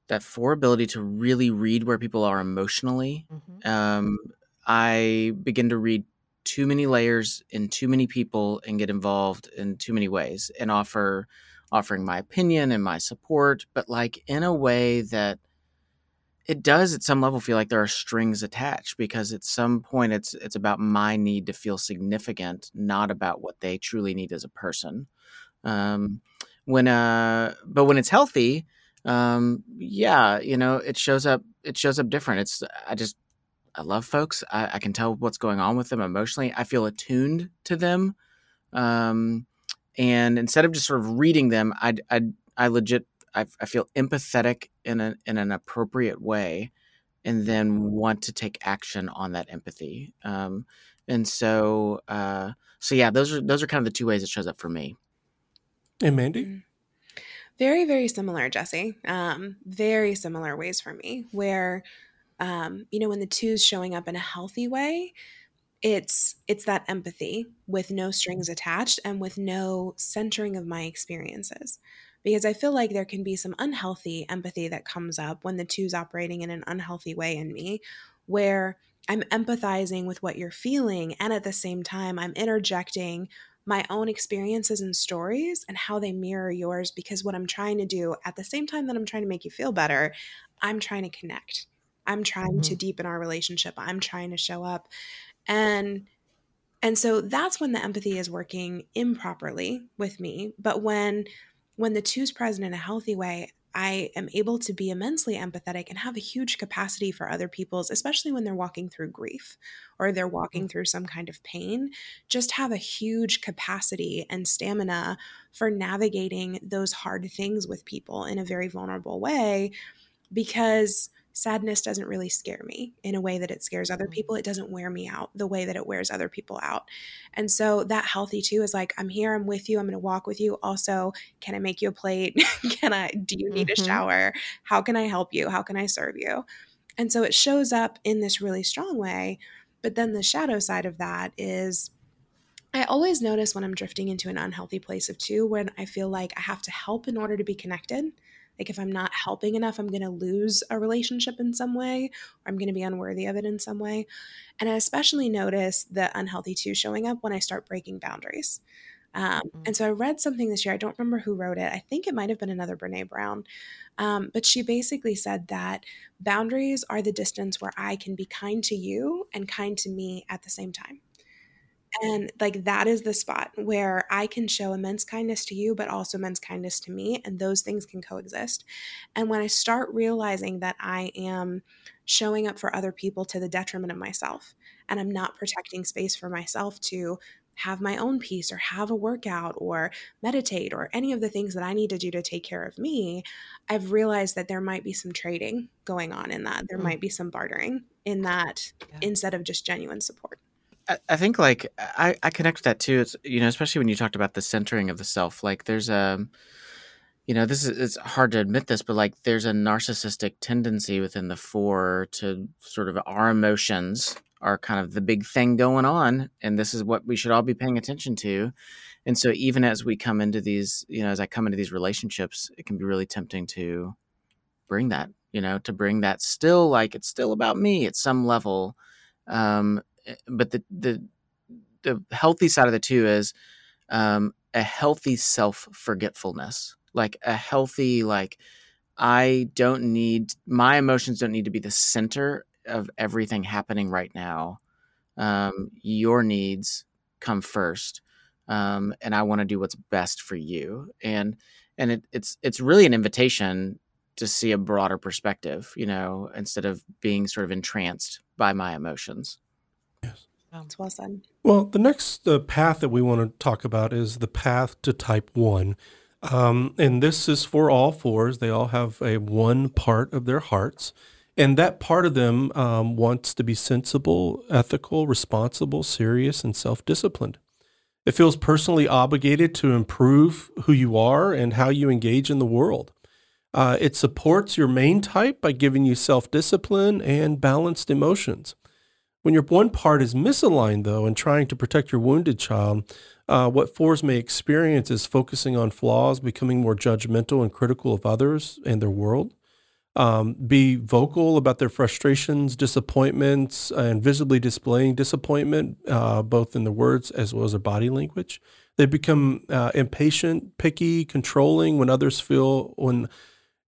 [0.07, 3.25] that four ability to really read where people are emotionally.
[3.31, 3.67] Mhm.
[3.67, 4.17] Um,
[4.67, 6.03] I begin to read
[6.43, 10.69] too many layers in too many people and get involved in too many ways and
[10.71, 11.27] offer
[11.71, 15.39] offering my opinion and my support, but like in a way that
[16.45, 20.13] it does at some level feel like there are strings attached because at some point
[20.13, 24.43] it's it's about my need to feel significant, not about what they truly need as
[24.43, 25.07] a person.
[25.63, 26.21] Um,
[26.65, 28.65] when uh, but when it's healthy,
[29.05, 31.43] um, yeah, you know, it shows up.
[31.63, 32.41] It shows up different.
[32.41, 33.15] It's I just
[33.75, 34.43] I love folks.
[34.51, 36.53] I, I can tell what's going on with them emotionally.
[36.57, 38.15] I feel attuned to them,
[38.73, 39.45] um,
[39.97, 42.21] and instead of just sort of reading them, I I,
[42.57, 46.71] I legit I, I feel empathetic in a in an appropriate way,
[47.23, 50.13] and then want to take action on that empathy.
[50.23, 50.65] Um,
[51.07, 54.29] and so uh, so yeah, those are those are kind of the two ways it
[54.29, 54.95] shows up for me.
[56.01, 56.63] And Mandy?
[57.57, 58.97] Very, very similar, Jesse.
[59.05, 61.83] Um, very similar ways for me, where
[62.39, 65.13] um, you know, when the two's showing up in a healthy way,
[65.81, 71.79] it's it's that empathy with no strings attached and with no centering of my experiences.
[72.23, 75.65] Because I feel like there can be some unhealthy empathy that comes up when the
[75.65, 77.81] two's operating in an unhealthy way in me,
[78.27, 78.77] where
[79.09, 83.29] I'm empathizing with what you're feeling, and at the same time, I'm interjecting
[83.65, 86.91] my own experiences and stories and how they mirror yours.
[86.91, 89.45] Because what I'm trying to do at the same time that I'm trying to make
[89.45, 90.13] you feel better,
[90.61, 91.67] I'm trying to connect.
[92.07, 92.77] I'm trying to Mhm.
[92.77, 93.73] deepen our relationship.
[93.77, 94.87] I'm trying to show up.
[95.47, 96.07] And
[96.81, 100.53] and so that's when the empathy is working improperly with me.
[100.59, 101.25] But when
[101.77, 105.89] when the two's present in a healthy way, I am able to be immensely empathetic
[105.89, 109.57] and have a huge capacity for other people's, especially when they're walking through grief
[109.99, 110.35] or they're mm-hmm.
[110.35, 111.91] walking through some kind of pain,
[112.29, 115.17] just have a huge capacity and stamina
[115.51, 119.71] for navigating those hard things with people in a very vulnerable way
[120.31, 124.35] because sadness doesn't really scare me in a way that it scares other people.
[124.35, 126.89] It doesn't wear me out the way that it wears other people out.
[127.33, 129.99] And so that healthy too is like, I'm here, I'm with you, I'm going to
[129.99, 130.57] walk with you.
[130.63, 131.11] Also,
[131.41, 132.41] can I make you a plate?
[132.71, 133.85] can I, do you need a Mhm.
[133.85, 134.33] shower?
[134.63, 135.49] How can I help you?
[135.49, 136.45] How can I serve you?
[136.97, 139.39] And so it shows up in this really strong way.
[139.83, 141.91] But then the shadow side of that is
[142.73, 146.09] I always notice when I'm drifting into an unhealthy place of two, when I feel
[146.09, 148.11] like I have to help in order to be connected.
[148.59, 152.11] Like if I'm not helping enough, I'm going to lose a relationship in some way,
[152.45, 154.07] or I'm going to be unworthy of it in some way.
[154.59, 158.61] And I especially notice the unhealthy two showing up when I start breaking boundaries.
[159.15, 160.73] Um, and so I read something this year.
[160.73, 161.71] I don't remember who wrote it.
[161.71, 163.45] I think it might have been another Brene Brown.
[163.97, 165.85] Um, but she basically said that
[166.19, 170.25] boundaries are the distance where I can be kind to you and kind to me
[170.29, 170.99] at the same time.
[172.01, 175.87] And like that is the spot where I can show immense kindness to you, but
[175.87, 177.21] also immense kindness to me.
[177.23, 178.65] And those things can coexist.
[179.15, 181.61] And when I start realizing that I am
[182.05, 184.53] showing up for other people to the detriment of myself,
[184.89, 187.17] and I'm not protecting space for myself to
[187.59, 189.91] have my own peace or have a workout or
[190.21, 192.77] meditate or any of the things that I need to do to take care of
[192.77, 193.23] me,
[193.69, 196.65] I've realized that there might be some trading going on in that.
[196.67, 196.83] There Mm.
[196.83, 199.01] might be some bartering in that Yeah.
[199.01, 200.39] instead of just genuine support.
[201.09, 202.99] I, think like I, I connect that too.
[202.99, 205.43] It's you know, especially when you talked about the centering of the self.
[205.43, 206.25] Like there's a
[207.27, 210.99] you know, this is it's hard to admit this, but like there's a narcissistic tendency
[210.99, 215.85] within the four to sort of our emotions are kind of the big thing going
[215.85, 218.51] on, and this is what we should all be paying attention to.
[219.07, 221.71] And so even as we come into these, you know, as I come into these
[221.71, 223.95] relationships, it can be really tempting to
[224.67, 228.25] bring that, you know, to bring that still like it's still about me at some
[228.27, 228.75] level.
[229.27, 229.81] Um,
[230.27, 231.03] but the the
[231.83, 233.33] the healthy side of the two is
[233.89, 238.37] um, a healthy self forgetfulness, like a healthy like
[238.97, 244.11] I don't need my emotions don't need to be the center of everything happening right
[244.15, 244.59] now.
[245.17, 246.85] Um, your needs
[247.19, 248.01] come first,
[248.47, 250.91] um, and I want to do what's best for you.
[251.03, 251.37] And
[251.77, 253.79] and it, it's it's really an invitation
[254.17, 258.75] to see a broader perspective, you know, instead of being sort of entranced by my
[258.75, 259.39] emotions.
[260.63, 261.21] It's well said.
[261.43, 264.93] Well, the next uh, path that we want to talk about is the path to
[264.93, 265.75] type one.
[266.21, 268.39] Um, and this is for all fours.
[268.39, 270.93] They all have a one part of their hearts.
[271.37, 276.83] And that part of them um, wants to be sensible, ethical, responsible, serious, and self
[276.85, 277.37] disciplined.
[278.05, 282.45] It feels personally obligated to improve who you are and how you engage in the
[282.45, 282.93] world.
[283.53, 288.55] Uh, it supports your main type by giving you self discipline and balanced emotions.
[289.25, 292.95] When your one part is misaligned, though, and trying to protect your wounded child,
[293.27, 298.05] uh, what fours may experience is focusing on flaws, becoming more judgmental and critical of
[298.05, 299.33] others and their world.
[299.95, 306.71] Um, be vocal about their frustrations, disappointments, and visibly displaying disappointment, uh, both in their
[306.71, 308.39] words as well as their body language.
[308.77, 313.09] They become uh, impatient, picky, controlling when others feel when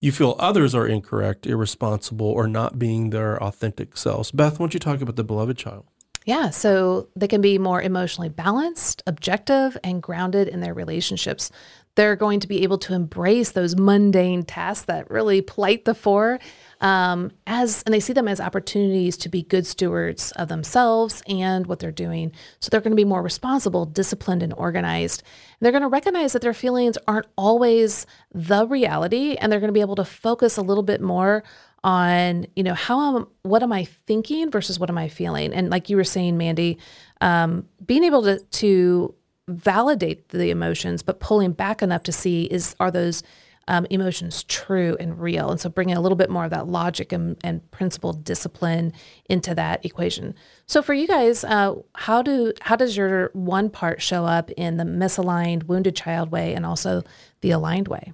[0.07, 4.30] you feel others are incorrect, irresponsible, or not being their authentic selves.
[4.30, 5.84] Beth, why don't you talk about the beloved child?
[6.24, 11.50] Yeah, so they can be more emotionally balanced, objective, and grounded in their relationships.
[11.96, 16.38] They're going to be able to embrace those mundane tasks that really plight the four
[16.80, 21.66] um, as and they see them as opportunities to be good stewards of themselves and
[21.66, 22.32] what they're doing.
[22.60, 25.22] So they're going to be more responsible, disciplined, and organized.
[25.58, 29.68] And they're going to recognize that their feelings aren't always the reality, and they're going
[29.68, 31.42] to be able to focus a little bit more
[31.84, 35.70] on you know how am what am I thinking versus what am I feeling, and
[35.70, 36.78] like you were saying, Mandy,
[37.20, 39.14] um, being able to to
[39.48, 43.22] validate the emotions, but pulling back enough to see is are those
[43.68, 45.50] um, emotions true and real.
[45.50, 48.92] And so bringing a little bit more of that logic and, and principled discipline
[49.28, 50.34] into that equation.
[50.66, 54.76] So for you guys, uh, how do how does your one part show up in
[54.76, 57.02] the misaligned wounded child way and also
[57.40, 58.12] the aligned way?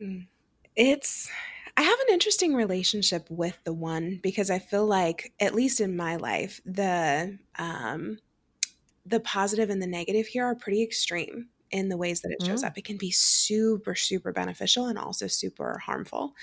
[0.00, 0.26] Mm.
[0.74, 1.30] It's
[1.76, 5.94] I have an interesting relationship with the one because I feel like, at least in
[5.94, 8.18] my life, the um,
[9.04, 12.62] the positive and the negative here are pretty extreme in the ways that it shows
[12.62, 12.66] mm.
[12.66, 12.78] up.
[12.78, 16.34] It can be super, super beneficial and also super harmful.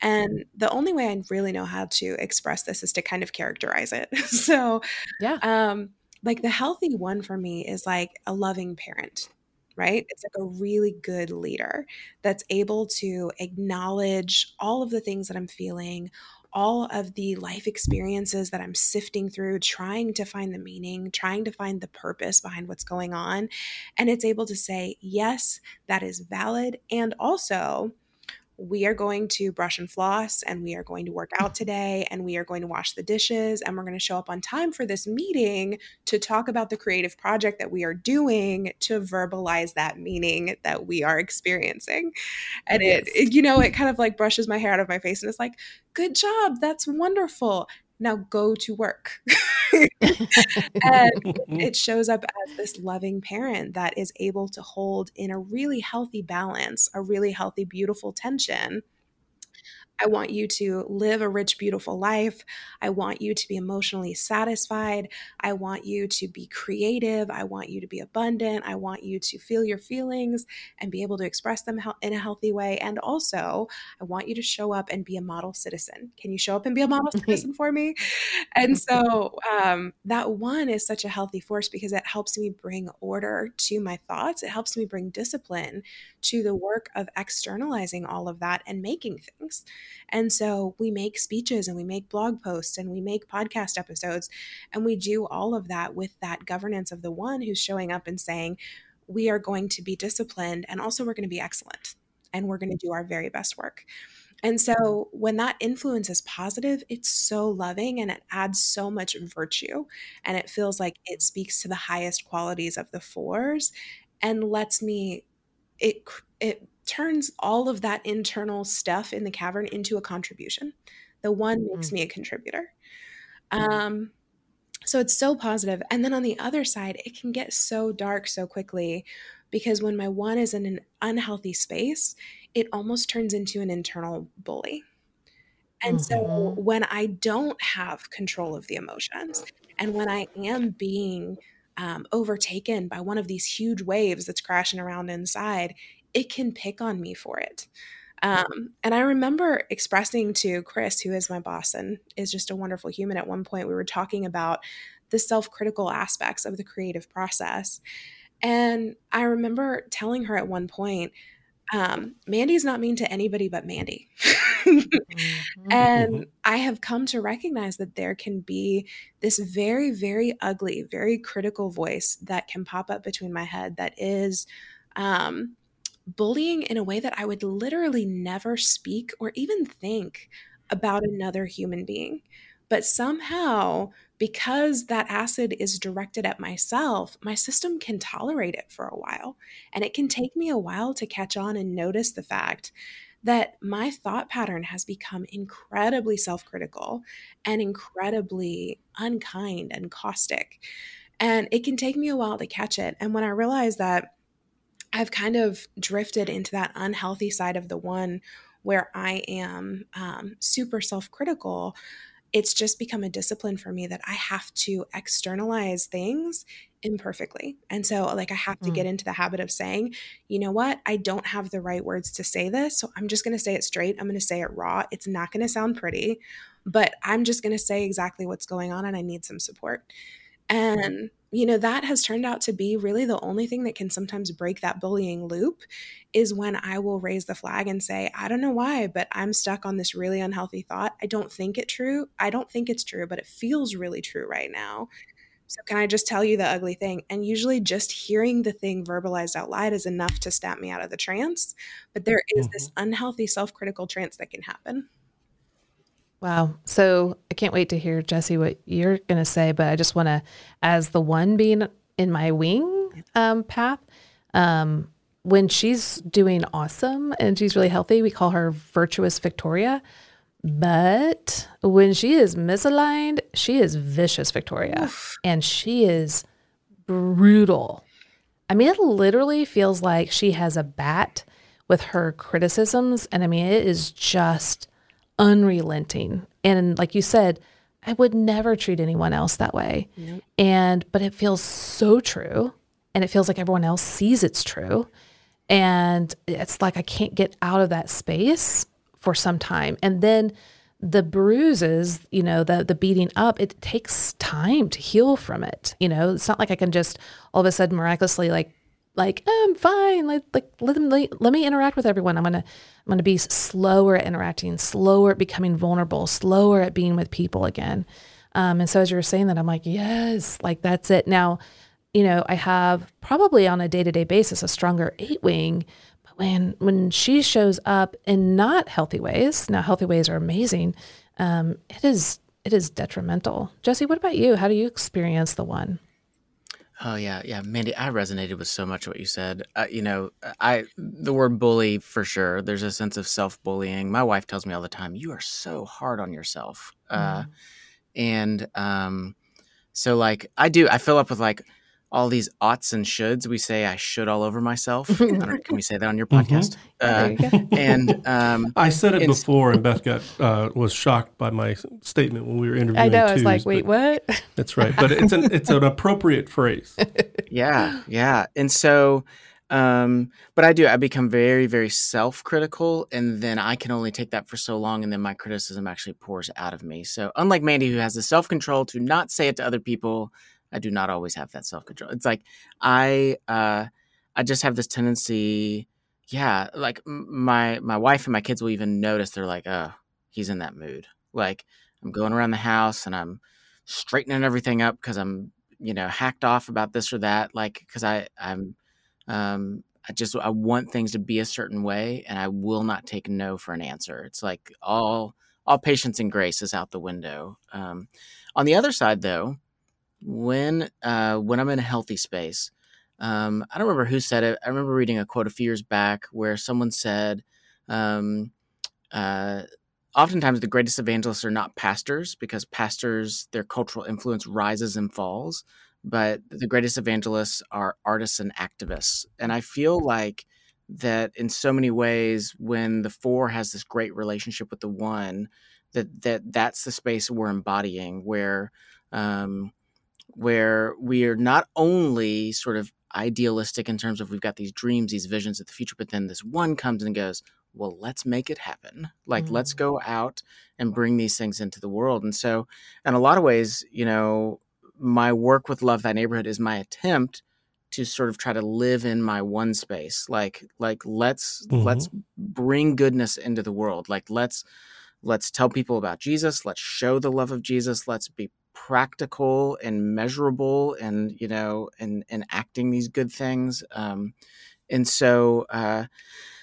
[0.00, 3.32] And the only way I really know how to express this is to kind of
[3.32, 4.08] characterize it.
[4.26, 4.82] so,
[5.20, 5.38] yeah.
[5.42, 5.90] Um,
[6.24, 9.28] like the healthy one for me is like a loving parent,
[9.76, 10.04] right?
[10.08, 11.86] It's like a really good leader
[12.22, 16.10] that's able to acknowledge all of the things that I'm feeling,
[16.52, 21.44] all of the life experiences that I'm sifting through, trying to find the meaning, trying
[21.44, 23.48] to find the purpose behind what's going on.
[23.96, 26.78] And it's able to say, yes, that is valid.
[26.90, 27.92] And also,
[28.58, 32.06] we are going to brush and floss and we are going to work out today
[32.10, 34.40] and we are going to wash the dishes and we're going to show up on
[34.40, 39.00] time for this meeting to talk about the creative project that we are doing to
[39.00, 42.12] verbalize that meaning that we are experiencing.
[42.66, 43.06] And yes.
[43.06, 45.22] it, it, you know, it kind of like brushes my hair out of my face
[45.22, 45.54] and it's like,
[45.94, 46.56] good job.
[46.60, 47.68] That's wonderful
[48.00, 49.20] now go to work.
[49.72, 51.12] and
[51.48, 55.80] it shows up as this loving parent that is able to hold in a really
[55.80, 58.82] healthy balance, a really healthy, beautiful tension
[60.00, 62.44] I want you to live a rich, beautiful life.
[62.80, 65.08] I want you to be emotionally satisfied.
[65.40, 67.30] I want you to be creative.
[67.30, 68.64] I want you to be abundant.
[68.66, 70.46] I want you to feel your feelings
[70.78, 72.78] and be able to express them in a healthy way.
[72.78, 73.68] And also,
[74.00, 76.12] I want you to show up and be a model citizen.
[76.20, 77.94] Can you show up and be a model citizen for me?
[78.54, 82.88] And so, um, that one is such a healthy force because it helps me bring
[83.00, 84.42] order to my thoughts.
[84.42, 85.82] It helps me bring discipline
[86.22, 89.64] to the work of externalizing all of that and making things.
[90.08, 94.28] And so we make speeches and we make blog posts and we make podcast episodes
[94.72, 98.06] and we do all of that with that governance of the one who's showing up
[98.06, 98.58] and saying,
[99.06, 101.94] we are going to be disciplined and also we're going to be excellent
[102.32, 103.84] and we're going to do our very best work.
[104.42, 109.16] And so when that influence is positive, it's so loving and it adds so much
[109.34, 109.86] virtue.
[110.24, 113.72] And it feels like it speaks to the highest qualities of the fours
[114.22, 115.24] and lets me
[115.78, 116.04] it
[116.40, 120.72] it turns all of that internal stuff in the cavern into a contribution.
[121.22, 121.94] The one makes mm.
[121.94, 122.72] me a contributor.
[123.50, 124.12] Um,
[124.84, 125.82] so it's so positive.
[125.90, 129.04] And then on the other side, it can get so dark so quickly
[129.50, 132.14] because when my one is in an unhealthy space,
[132.54, 134.82] it almost turns into an internal bully.
[135.82, 136.04] And mm-hmm.
[136.04, 139.44] so when I don't have control of the emotions
[139.78, 141.36] and when I am being
[141.78, 145.74] um, overtaken by one of these huge waves that's crashing around inside,
[146.12, 147.68] it can pick on me for it.
[148.20, 152.56] Um, and I remember expressing to Kris, who is my boss and is just a
[152.56, 154.58] wonderful human, at one point we were talking about
[155.10, 157.80] the self critical aspects of the creative process.
[158.42, 161.12] And I remember telling her at one point,
[161.72, 164.08] um, Mandy's not mean to anybody but Mandy.
[164.66, 165.72] mm-hmm.
[165.72, 168.88] And I have come to recognize that there can be
[169.20, 173.94] this very, very ugly, very critical voice that can pop up between my head that
[173.96, 174.46] is
[174.96, 175.56] um,
[176.06, 180.28] bullying in a way that I would literally never speak or even think
[180.70, 182.22] about another human being.
[182.68, 188.86] But somehow, because that acid is directed at myself, my system can tolerate it for
[188.86, 189.36] a while.
[189.72, 192.72] And it can take me a while to catch on and notice the fact
[193.28, 197.02] that my thought pattern has become incredibly self critical
[197.44, 200.60] and incredibly unkind and caustic.
[201.20, 202.96] And it can take me a while to catch it.
[203.00, 204.14] And when I realize that
[204.94, 208.22] I've kind of drifted into that unhealthy side of the one
[208.62, 211.76] where I am um, super self critical,
[212.32, 216.44] it's just become a discipline for me that I have to externalize things
[216.82, 217.56] imperfectly.
[217.70, 218.74] And so, like, I have to mm.
[218.74, 219.94] get into the habit of saying,
[220.28, 220.80] you know what?
[220.86, 222.78] I don't have the right words to say this.
[222.78, 223.96] So I'm just going to say it straight.
[223.98, 224.84] I'm going to say it raw.
[224.90, 226.20] It's not going to sound pretty,
[226.66, 229.84] but I'm just going to say exactly what's going on and I need some support.
[230.48, 233.90] And you know that has turned out to be really the only thing that can
[233.90, 235.60] sometimes break that bullying loop
[236.12, 239.32] is when i will raise the flag and say i don't know why but i'm
[239.32, 240.96] stuck on this really unhealthy thought.
[241.02, 242.08] I don't think it true.
[242.18, 244.88] I don't think it's true but it feels really true right now.
[245.46, 247.02] So can i just tell you the ugly thing?
[247.10, 250.82] And usually just hearing the thing verbalized out loud is enough to snap me out
[250.82, 251.54] of the trance
[251.94, 252.52] but there is mm-hmm.
[252.52, 254.88] this unhealthy self-critical trance that can happen
[256.20, 256.54] Wow.
[256.64, 259.52] So I can't wait to hear, Jesse, what you're going to say.
[259.52, 260.22] But I just want to,
[260.62, 263.78] as the one being in my wing um, path,
[264.34, 264.88] um,
[265.22, 269.82] when she's doing awesome and she's really healthy, we call her virtuous Victoria.
[270.42, 274.84] But when she is misaligned, she is vicious Victoria.
[274.84, 275.18] Oof.
[275.22, 276.24] And she is
[276.86, 277.84] brutal.
[278.48, 281.24] I mean, it literally feels like she has a bat
[281.68, 283.06] with her criticisms.
[283.12, 284.68] And I mean, it is just
[285.18, 286.26] unrelenting.
[286.44, 287.40] And like you said,
[287.86, 289.88] I would never treat anyone else that way.
[289.96, 290.22] Nope.
[290.36, 292.52] And, but it feels so true.
[292.94, 294.88] And it feels like everyone else sees it's true.
[295.48, 298.66] And it's like I can't get out of that space
[298.98, 299.78] for some time.
[299.82, 300.32] And then
[300.80, 305.74] the bruises, you know, the the beating up, it takes time to heal from it.
[305.80, 306.98] You know, it's not like I can just
[307.34, 308.50] all of a sudden miraculously like
[308.98, 310.06] like oh, I'm fine.
[310.06, 312.18] Like like let them let, let me interact with everyone.
[312.18, 316.96] I'm gonna I'm gonna be slower at interacting, slower at becoming vulnerable, slower at being
[316.96, 317.86] with people again.
[318.34, 321.06] Um, and so as you were saying that, I'm like, yes, like that's it.
[321.06, 321.38] Now,
[321.94, 325.64] you know, I have probably on a day to day basis a stronger eight wing,
[326.02, 330.74] but when when she shows up in not healthy ways, now healthy ways are amazing.
[331.18, 333.52] Um, it is it is detrimental.
[333.62, 334.36] Jesse, what about you?
[334.36, 335.78] How do you experience the one?
[336.80, 337.74] Oh yeah, yeah, Mandy.
[337.74, 339.42] I resonated with so much of what you said.
[339.56, 340.10] Uh, you know,
[340.40, 342.40] I the word bully for sure.
[342.40, 343.90] There's a sense of self bullying.
[343.90, 347.28] My wife tells me all the time, "You are so hard on yourself," uh, mm.
[347.96, 349.16] and um,
[349.72, 350.68] so like I do.
[350.68, 351.42] I fill up with like
[351.90, 353.26] all these oughts and shoulds.
[353.26, 354.88] We say I should all over myself.
[354.98, 356.34] can we say that on your mm-hmm.
[356.34, 356.56] podcast?
[356.80, 357.36] Mm-hmm.
[357.36, 361.56] Uh, and um, I said it before, and Beth got uh, was shocked by my
[361.80, 362.78] statement when we were interviewing.
[362.78, 363.06] I know.
[363.06, 364.04] I was like, "Wait, what?"
[364.36, 366.76] That's right, but it's an it's an appropriate phrase.
[367.30, 369.04] yeah, yeah, and so.
[369.50, 373.90] Um, but I do, I become very, very self critical, and then I can only
[373.90, 376.84] take that for so long, and then my criticism actually pours out of me.
[376.84, 380.12] So, unlike Mandy, who has the self control to not say it to other people,
[380.52, 381.90] I do not always have that self control.
[381.90, 382.22] It's like
[382.60, 383.66] I uh,
[384.16, 385.68] I just have this tendency.
[386.08, 389.10] Yeah, like my my wife and my kids will even notice.
[389.10, 389.72] They're like, "Oh,
[390.10, 391.44] he's in that mood." Like
[391.82, 393.20] I'm going around the house and I'm
[393.64, 397.34] straightening everything up because I'm you know hacked off about this or that.
[397.34, 398.54] Like because I I'm
[399.06, 402.86] um, I just I want things to be a certain way, and I will not
[402.86, 404.04] take no for an answer.
[404.04, 405.14] It's like all
[405.46, 407.38] all patience and grace is out the window.
[407.52, 407.88] Um,
[408.36, 409.36] on the other side, though,
[410.02, 412.50] when uh, when I'm in a healthy space.
[413.00, 414.38] Um, I don't remember who said it.
[414.44, 417.22] I remember reading a quote a few years back where someone said,
[417.68, 418.32] um,
[418.92, 419.42] uh,
[419.96, 425.44] "Oftentimes, the greatest evangelists are not pastors because pastors their cultural influence rises and falls,
[425.84, 430.24] but the greatest evangelists are artists and activists." And I feel like
[430.70, 435.28] that in so many ways, when the four has this great relationship with the one,
[435.72, 438.52] that that that's the space we're embodying where.
[438.92, 439.52] Um,
[440.08, 444.90] where we are not only sort of idealistic in terms of we've got these dreams,
[444.90, 447.22] these visions of the future, but then this one comes and goes,
[447.54, 448.90] well, let's make it happen.
[449.06, 449.30] Like, mm.
[449.30, 450.22] let's go out
[450.58, 452.02] and bring these things into the world.
[452.04, 452.46] And so,
[452.84, 454.40] in a lot of ways, you know,
[454.78, 457.22] my work with Love Thy Neighborhood is my attempt
[457.70, 460.06] to sort of try to live in my one space.
[460.08, 461.64] Like, like let's mm-hmm.
[461.64, 463.88] let's bring goodness into the world.
[463.88, 464.44] Like, let's
[465.02, 466.44] let's tell people about Jesus.
[466.44, 467.88] Let's show the love of Jesus.
[467.88, 468.30] Let's be
[468.66, 474.12] practical and measurable and you know and and acting these good things um
[474.70, 475.84] and so uh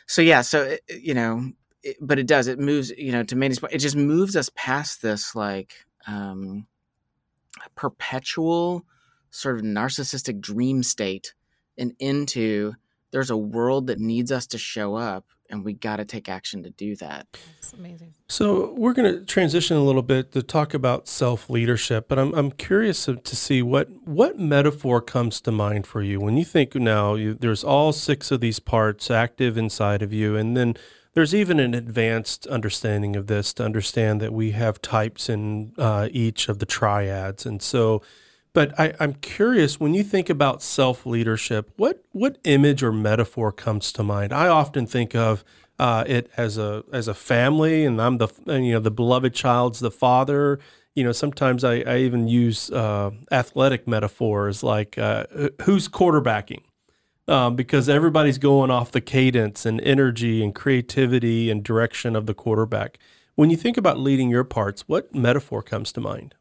[0.08, 1.52] so yeah so you know
[1.86, 2.48] it, but it does.
[2.48, 3.74] It moves, you know, to Mandy's point.
[3.74, 6.66] It just moves us past this like um,
[7.76, 8.86] perpetual
[9.30, 11.34] sort of narcissistic dream state
[11.78, 12.74] and into
[13.12, 16.64] there's a world that needs us to show up and we got to take action
[16.64, 17.28] to do that.
[17.56, 18.14] That's amazing.
[18.28, 22.34] So we're going to transition a little bit to talk about self leadership, but I'm
[22.34, 26.76] I'm curious to see what what metaphor comes to mind for you when you think
[26.76, 30.76] now you, there's all six of these parts active inside of you, and then
[31.14, 36.10] there's even an advanced understanding of this to understand that we have types in uh,
[36.12, 38.02] each of the triads, and so.
[38.56, 43.52] But I, I'm curious when you think about self leadership, what what image or metaphor
[43.52, 44.32] comes to mind?
[44.32, 45.44] I often think of
[45.78, 49.82] uh, it as a as a family, and I'm the you know the beloved child's
[49.82, 50.60] the father.
[50.94, 55.26] You know, sometimes I, I even use uh, athletic metaphors like uh,
[55.64, 56.62] who's quarterbacking,
[57.28, 62.34] um, because everybody's going off the cadence and energy and creativity and direction of the
[62.34, 63.00] quarterback.
[63.36, 66.36] When you think about leading your parts, what metaphor comes to mind?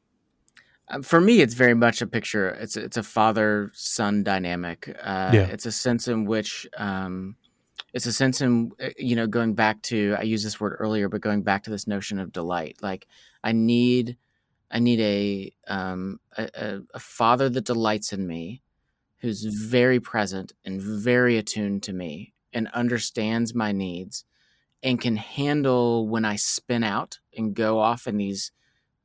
[0.89, 2.51] Um, for me, it's very much a picture.
[2.51, 4.89] It's it's a father son dynamic.
[5.02, 5.47] Uh, Yeah.
[5.47, 7.36] It's a sense in which um,
[7.94, 11.09] it's a sense in uh, you know going back to I used this word earlier,
[11.09, 12.77] but going back to this notion of delight.
[12.82, 13.06] Like
[13.43, 14.16] I need
[14.70, 18.61] I need a um, a, a father that delights in me,
[19.19, 24.24] who's very present and very attuned to me and understands my needs,
[24.82, 28.52] and can handle when I spin out and go off in these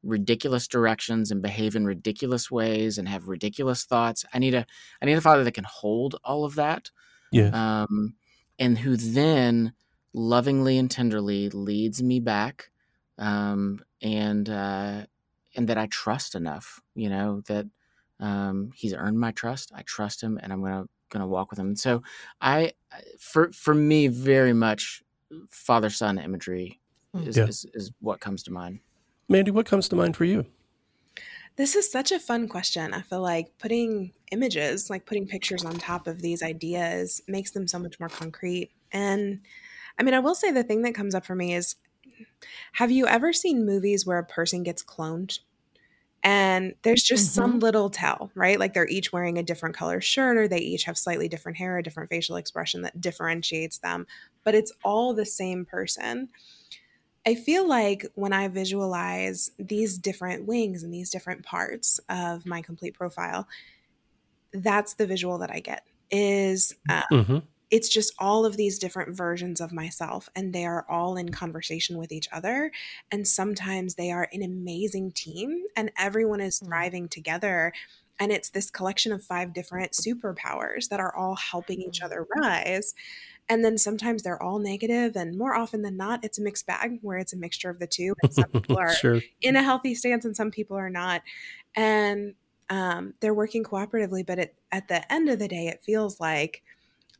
[0.03, 4.25] ridiculous directions and behave in ridiculous ways and have ridiculous thoughts.
[4.33, 4.65] I need a
[5.01, 6.89] I need a father that can hold all of that.
[7.31, 7.49] Yeah.
[7.53, 8.15] Um
[8.57, 9.73] and who then
[10.13, 12.71] lovingly and tenderly leads me back
[13.17, 15.05] um and uh
[15.55, 17.65] and that I trust enough, you know, that
[18.19, 19.71] um he's earned my trust.
[19.75, 21.67] I trust him and I'm going to going to walk with him.
[21.67, 22.03] And so
[22.39, 22.73] I
[23.19, 25.03] for for me very much
[25.49, 26.79] father son imagery
[27.15, 27.47] is, Yeah.
[27.47, 28.79] is is what comes to mind.
[29.29, 30.47] Mandy, what comes to mind for you?
[31.55, 32.93] This is such a fun question.
[32.93, 37.67] I feel like putting images, like putting pictures on top of these ideas, makes them
[37.67, 38.71] so much more concrete.
[38.91, 39.41] And
[39.99, 41.75] I mean, I will say the thing that comes up for me is
[42.73, 45.39] have you ever seen movies where a person gets cloned?
[46.23, 47.59] And there's just some mm-hmm.
[47.59, 48.59] little tell, right?
[48.59, 51.77] Like they're each wearing a different color shirt or they each have slightly different hair,
[51.77, 54.05] a different facial expression that differentiates them,
[54.43, 56.29] but it's all the same person.
[57.29, 62.63] I feel like when I visualize these different wings and these different parts of my
[62.63, 63.47] complete profile,
[64.53, 65.83] that's the visual that I get.
[66.11, 67.39] Is uh, Mm-hmm.
[67.71, 71.97] it's just all of these different versions of myself, and they are all in conversation
[71.97, 72.71] with each other.
[73.11, 76.69] And sometimes they are an amazing team, and everyone is Mm.
[76.69, 77.73] thriving together.
[78.19, 82.05] And it's this collection of five different superpowers that are all helping each Mm.
[82.05, 82.93] other rise.
[83.49, 86.99] And then sometimes they're all negative, and more often than not, it's a mixed bag
[87.01, 88.13] where it's a mixture of the two.
[88.21, 89.21] And some people are sure.
[89.41, 91.23] in a healthy stance, and some people are not.
[91.75, 92.35] And
[92.69, 96.61] um, they're working cooperatively, but it, at the end of the day, it feels like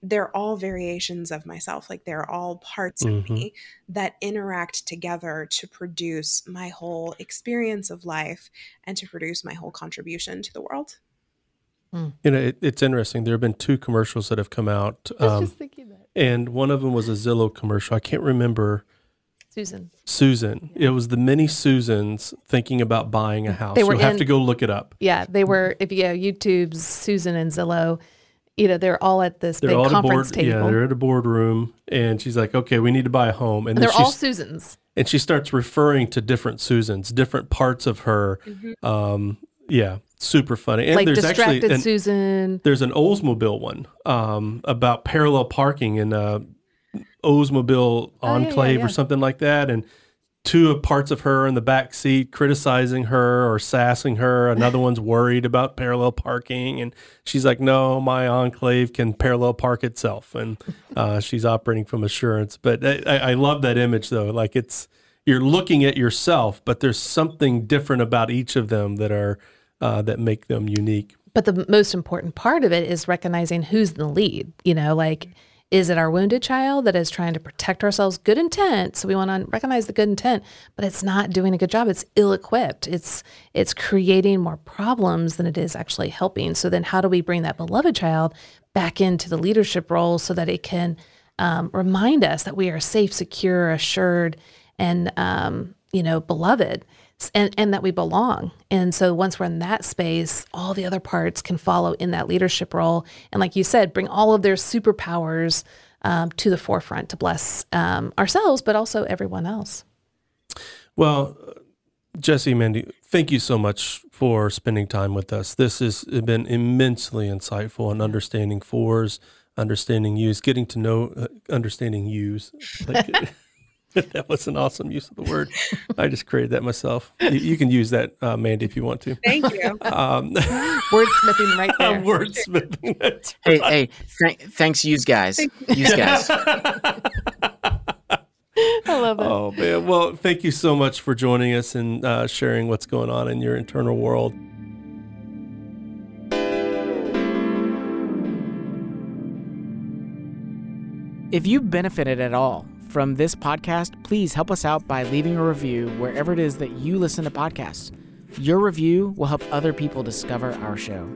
[0.02, 1.90] they're all variations of myself.
[1.90, 3.18] Like they're all parts Mhm.
[3.18, 3.54] of me
[3.90, 8.50] that interact together to produce my whole experience of life
[8.86, 11.00] and to produce my whole contribution to the world.
[11.92, 13.24] You know, it, it's interesting.
[13.24, 16.08] There have been two commercials that have come out, I was um, just thinking that.
[16.20, 17.96] And one of them was a Zillow commercial.
[17.96, 18.86] I can't remember
[19.50, 19.90] Susan.
[20.06, 20.70] Susan.
[20.76, 23.76] It was the many Susans thinking about buying a house.
[23.76, 24.96] They were You'll have to go look it up.
[25.00, 25.76] Yeah, they were.
[25.80, 28.00] If you go YouTube's Susan and Zillow,
[28.58, 30.46] you know they're all at this They're big all at a conference board.
[30.46, 30.68] Yeah, table.
[30.68, 33.78] they're at a boardroom, and she's like, "Okay, we need to buy a home." And
[33.78, 34.78] and they're all Susans.
[34.98, 38.40] and she starts referring to different Susans, different parts of her.
[38.84, 39.38] Um,
[39.70, 40.88] yeah, super funny.
[40.88, 42.62] And like there's actually an, Susan.
[42.64, 46.42] there's an Oldsmobile one um, about parallel parking in a
[47.24, 48.86] Oldsmobile Oh, yeah, yeah, enclave yeah.
[48.86, 49.86] or something like that, and
[50.46, 54.50] two parts of her in the back seat criticizing her or sassing her.
[54.50, 59.84] Another one's worried about parallel parking, and she's like, "No, my enclave can parallel park
[59.84, 60.58] itself," and
[60.96, 62.58] uh, she's operating from assurance.
[62.58, 64.88] But I I love that image though, like it's
[65.26, 69.38] you're looking at yourself, but there's something different about each of them that are
[69.82, 71.16] uh, that make them unique.
[71.34, 74.52] But the most important part of it is recognizing who's the lead.
[74.64, 75.30] You know, like
[75.72, 78.18] is it our wounded child that is trying to protect ourselves?
[78.18, 78.96] Good intent.
[78.96, 80.44] So we want to recognize the good intent,
[80.76, 81.88] but it's not doing a good job.
[81.88, 82.88] It's ill-equipped.
[82.88, 83.24] It's
[83.54, 86.56] it's creating more problems than it is actually helping.
[86.56, 88.34] So then, how do we bring that beloved child
[88.74, 90.98] back into the leadership role so that it can
[91.38, 94.38] um, remind us that we are safe, secure, assured,
[94.80, 96.84] and um, you know, beloved,
[97.34, 98.52] and and that we belong.
[98.72, 102.28] And so once we're in that space, all the other parts can follow in that
[102.28, 103.06] leadership role.
[103.32, 105.64] And like you said, bring all of their superpowers
[106.02, 109.84] um, to the forefront to bless um, ourselves, but also everyone else.
[110.96, 111.38] Well,
[112.20, 115.56] Jesse, Mandy, thank you so much for spending time with us.
[115.56, 119.20] This has been immensely insightful in understanding fours,
[119.58, 122.52] understanding use, getting to know, uh, understanding use.
[122.88, 123.34] Like,
[123.94, 125.50] that was an awesome use of the word.
[125.98, 127.12] I just created that myself.
[127.20, 129.16] You, you can use that, uh, Mandy, if you want to.
[129.26, 129.78] Thank you.
[129.90, 130.34] Um,
[130.92, 132.00] Wordsmithing right there.
[132.02, 133.00] wordsmithing.
[133.00, 133.90] That's Hey, hey,
[134.20, 135.40] th- thanks, use guys.
[135.68, 136.30] Use guys.
[136.30, 137.02] I
[138.88, 139.24] love it.
[139.26, 139.88] Oh man!
[139.88, 143.42] Well, thank you so much for joining us and uh, sharing what's going on in
[143.42, 144.34] your internal world.
[151.32, 155.44] If you benefited at all from this podcast, please help us out by leaving a
[155.44, 157.92] review wherever it is that you listen to podcasts.
[158.38, 161.10] Your review will help other people discover our show.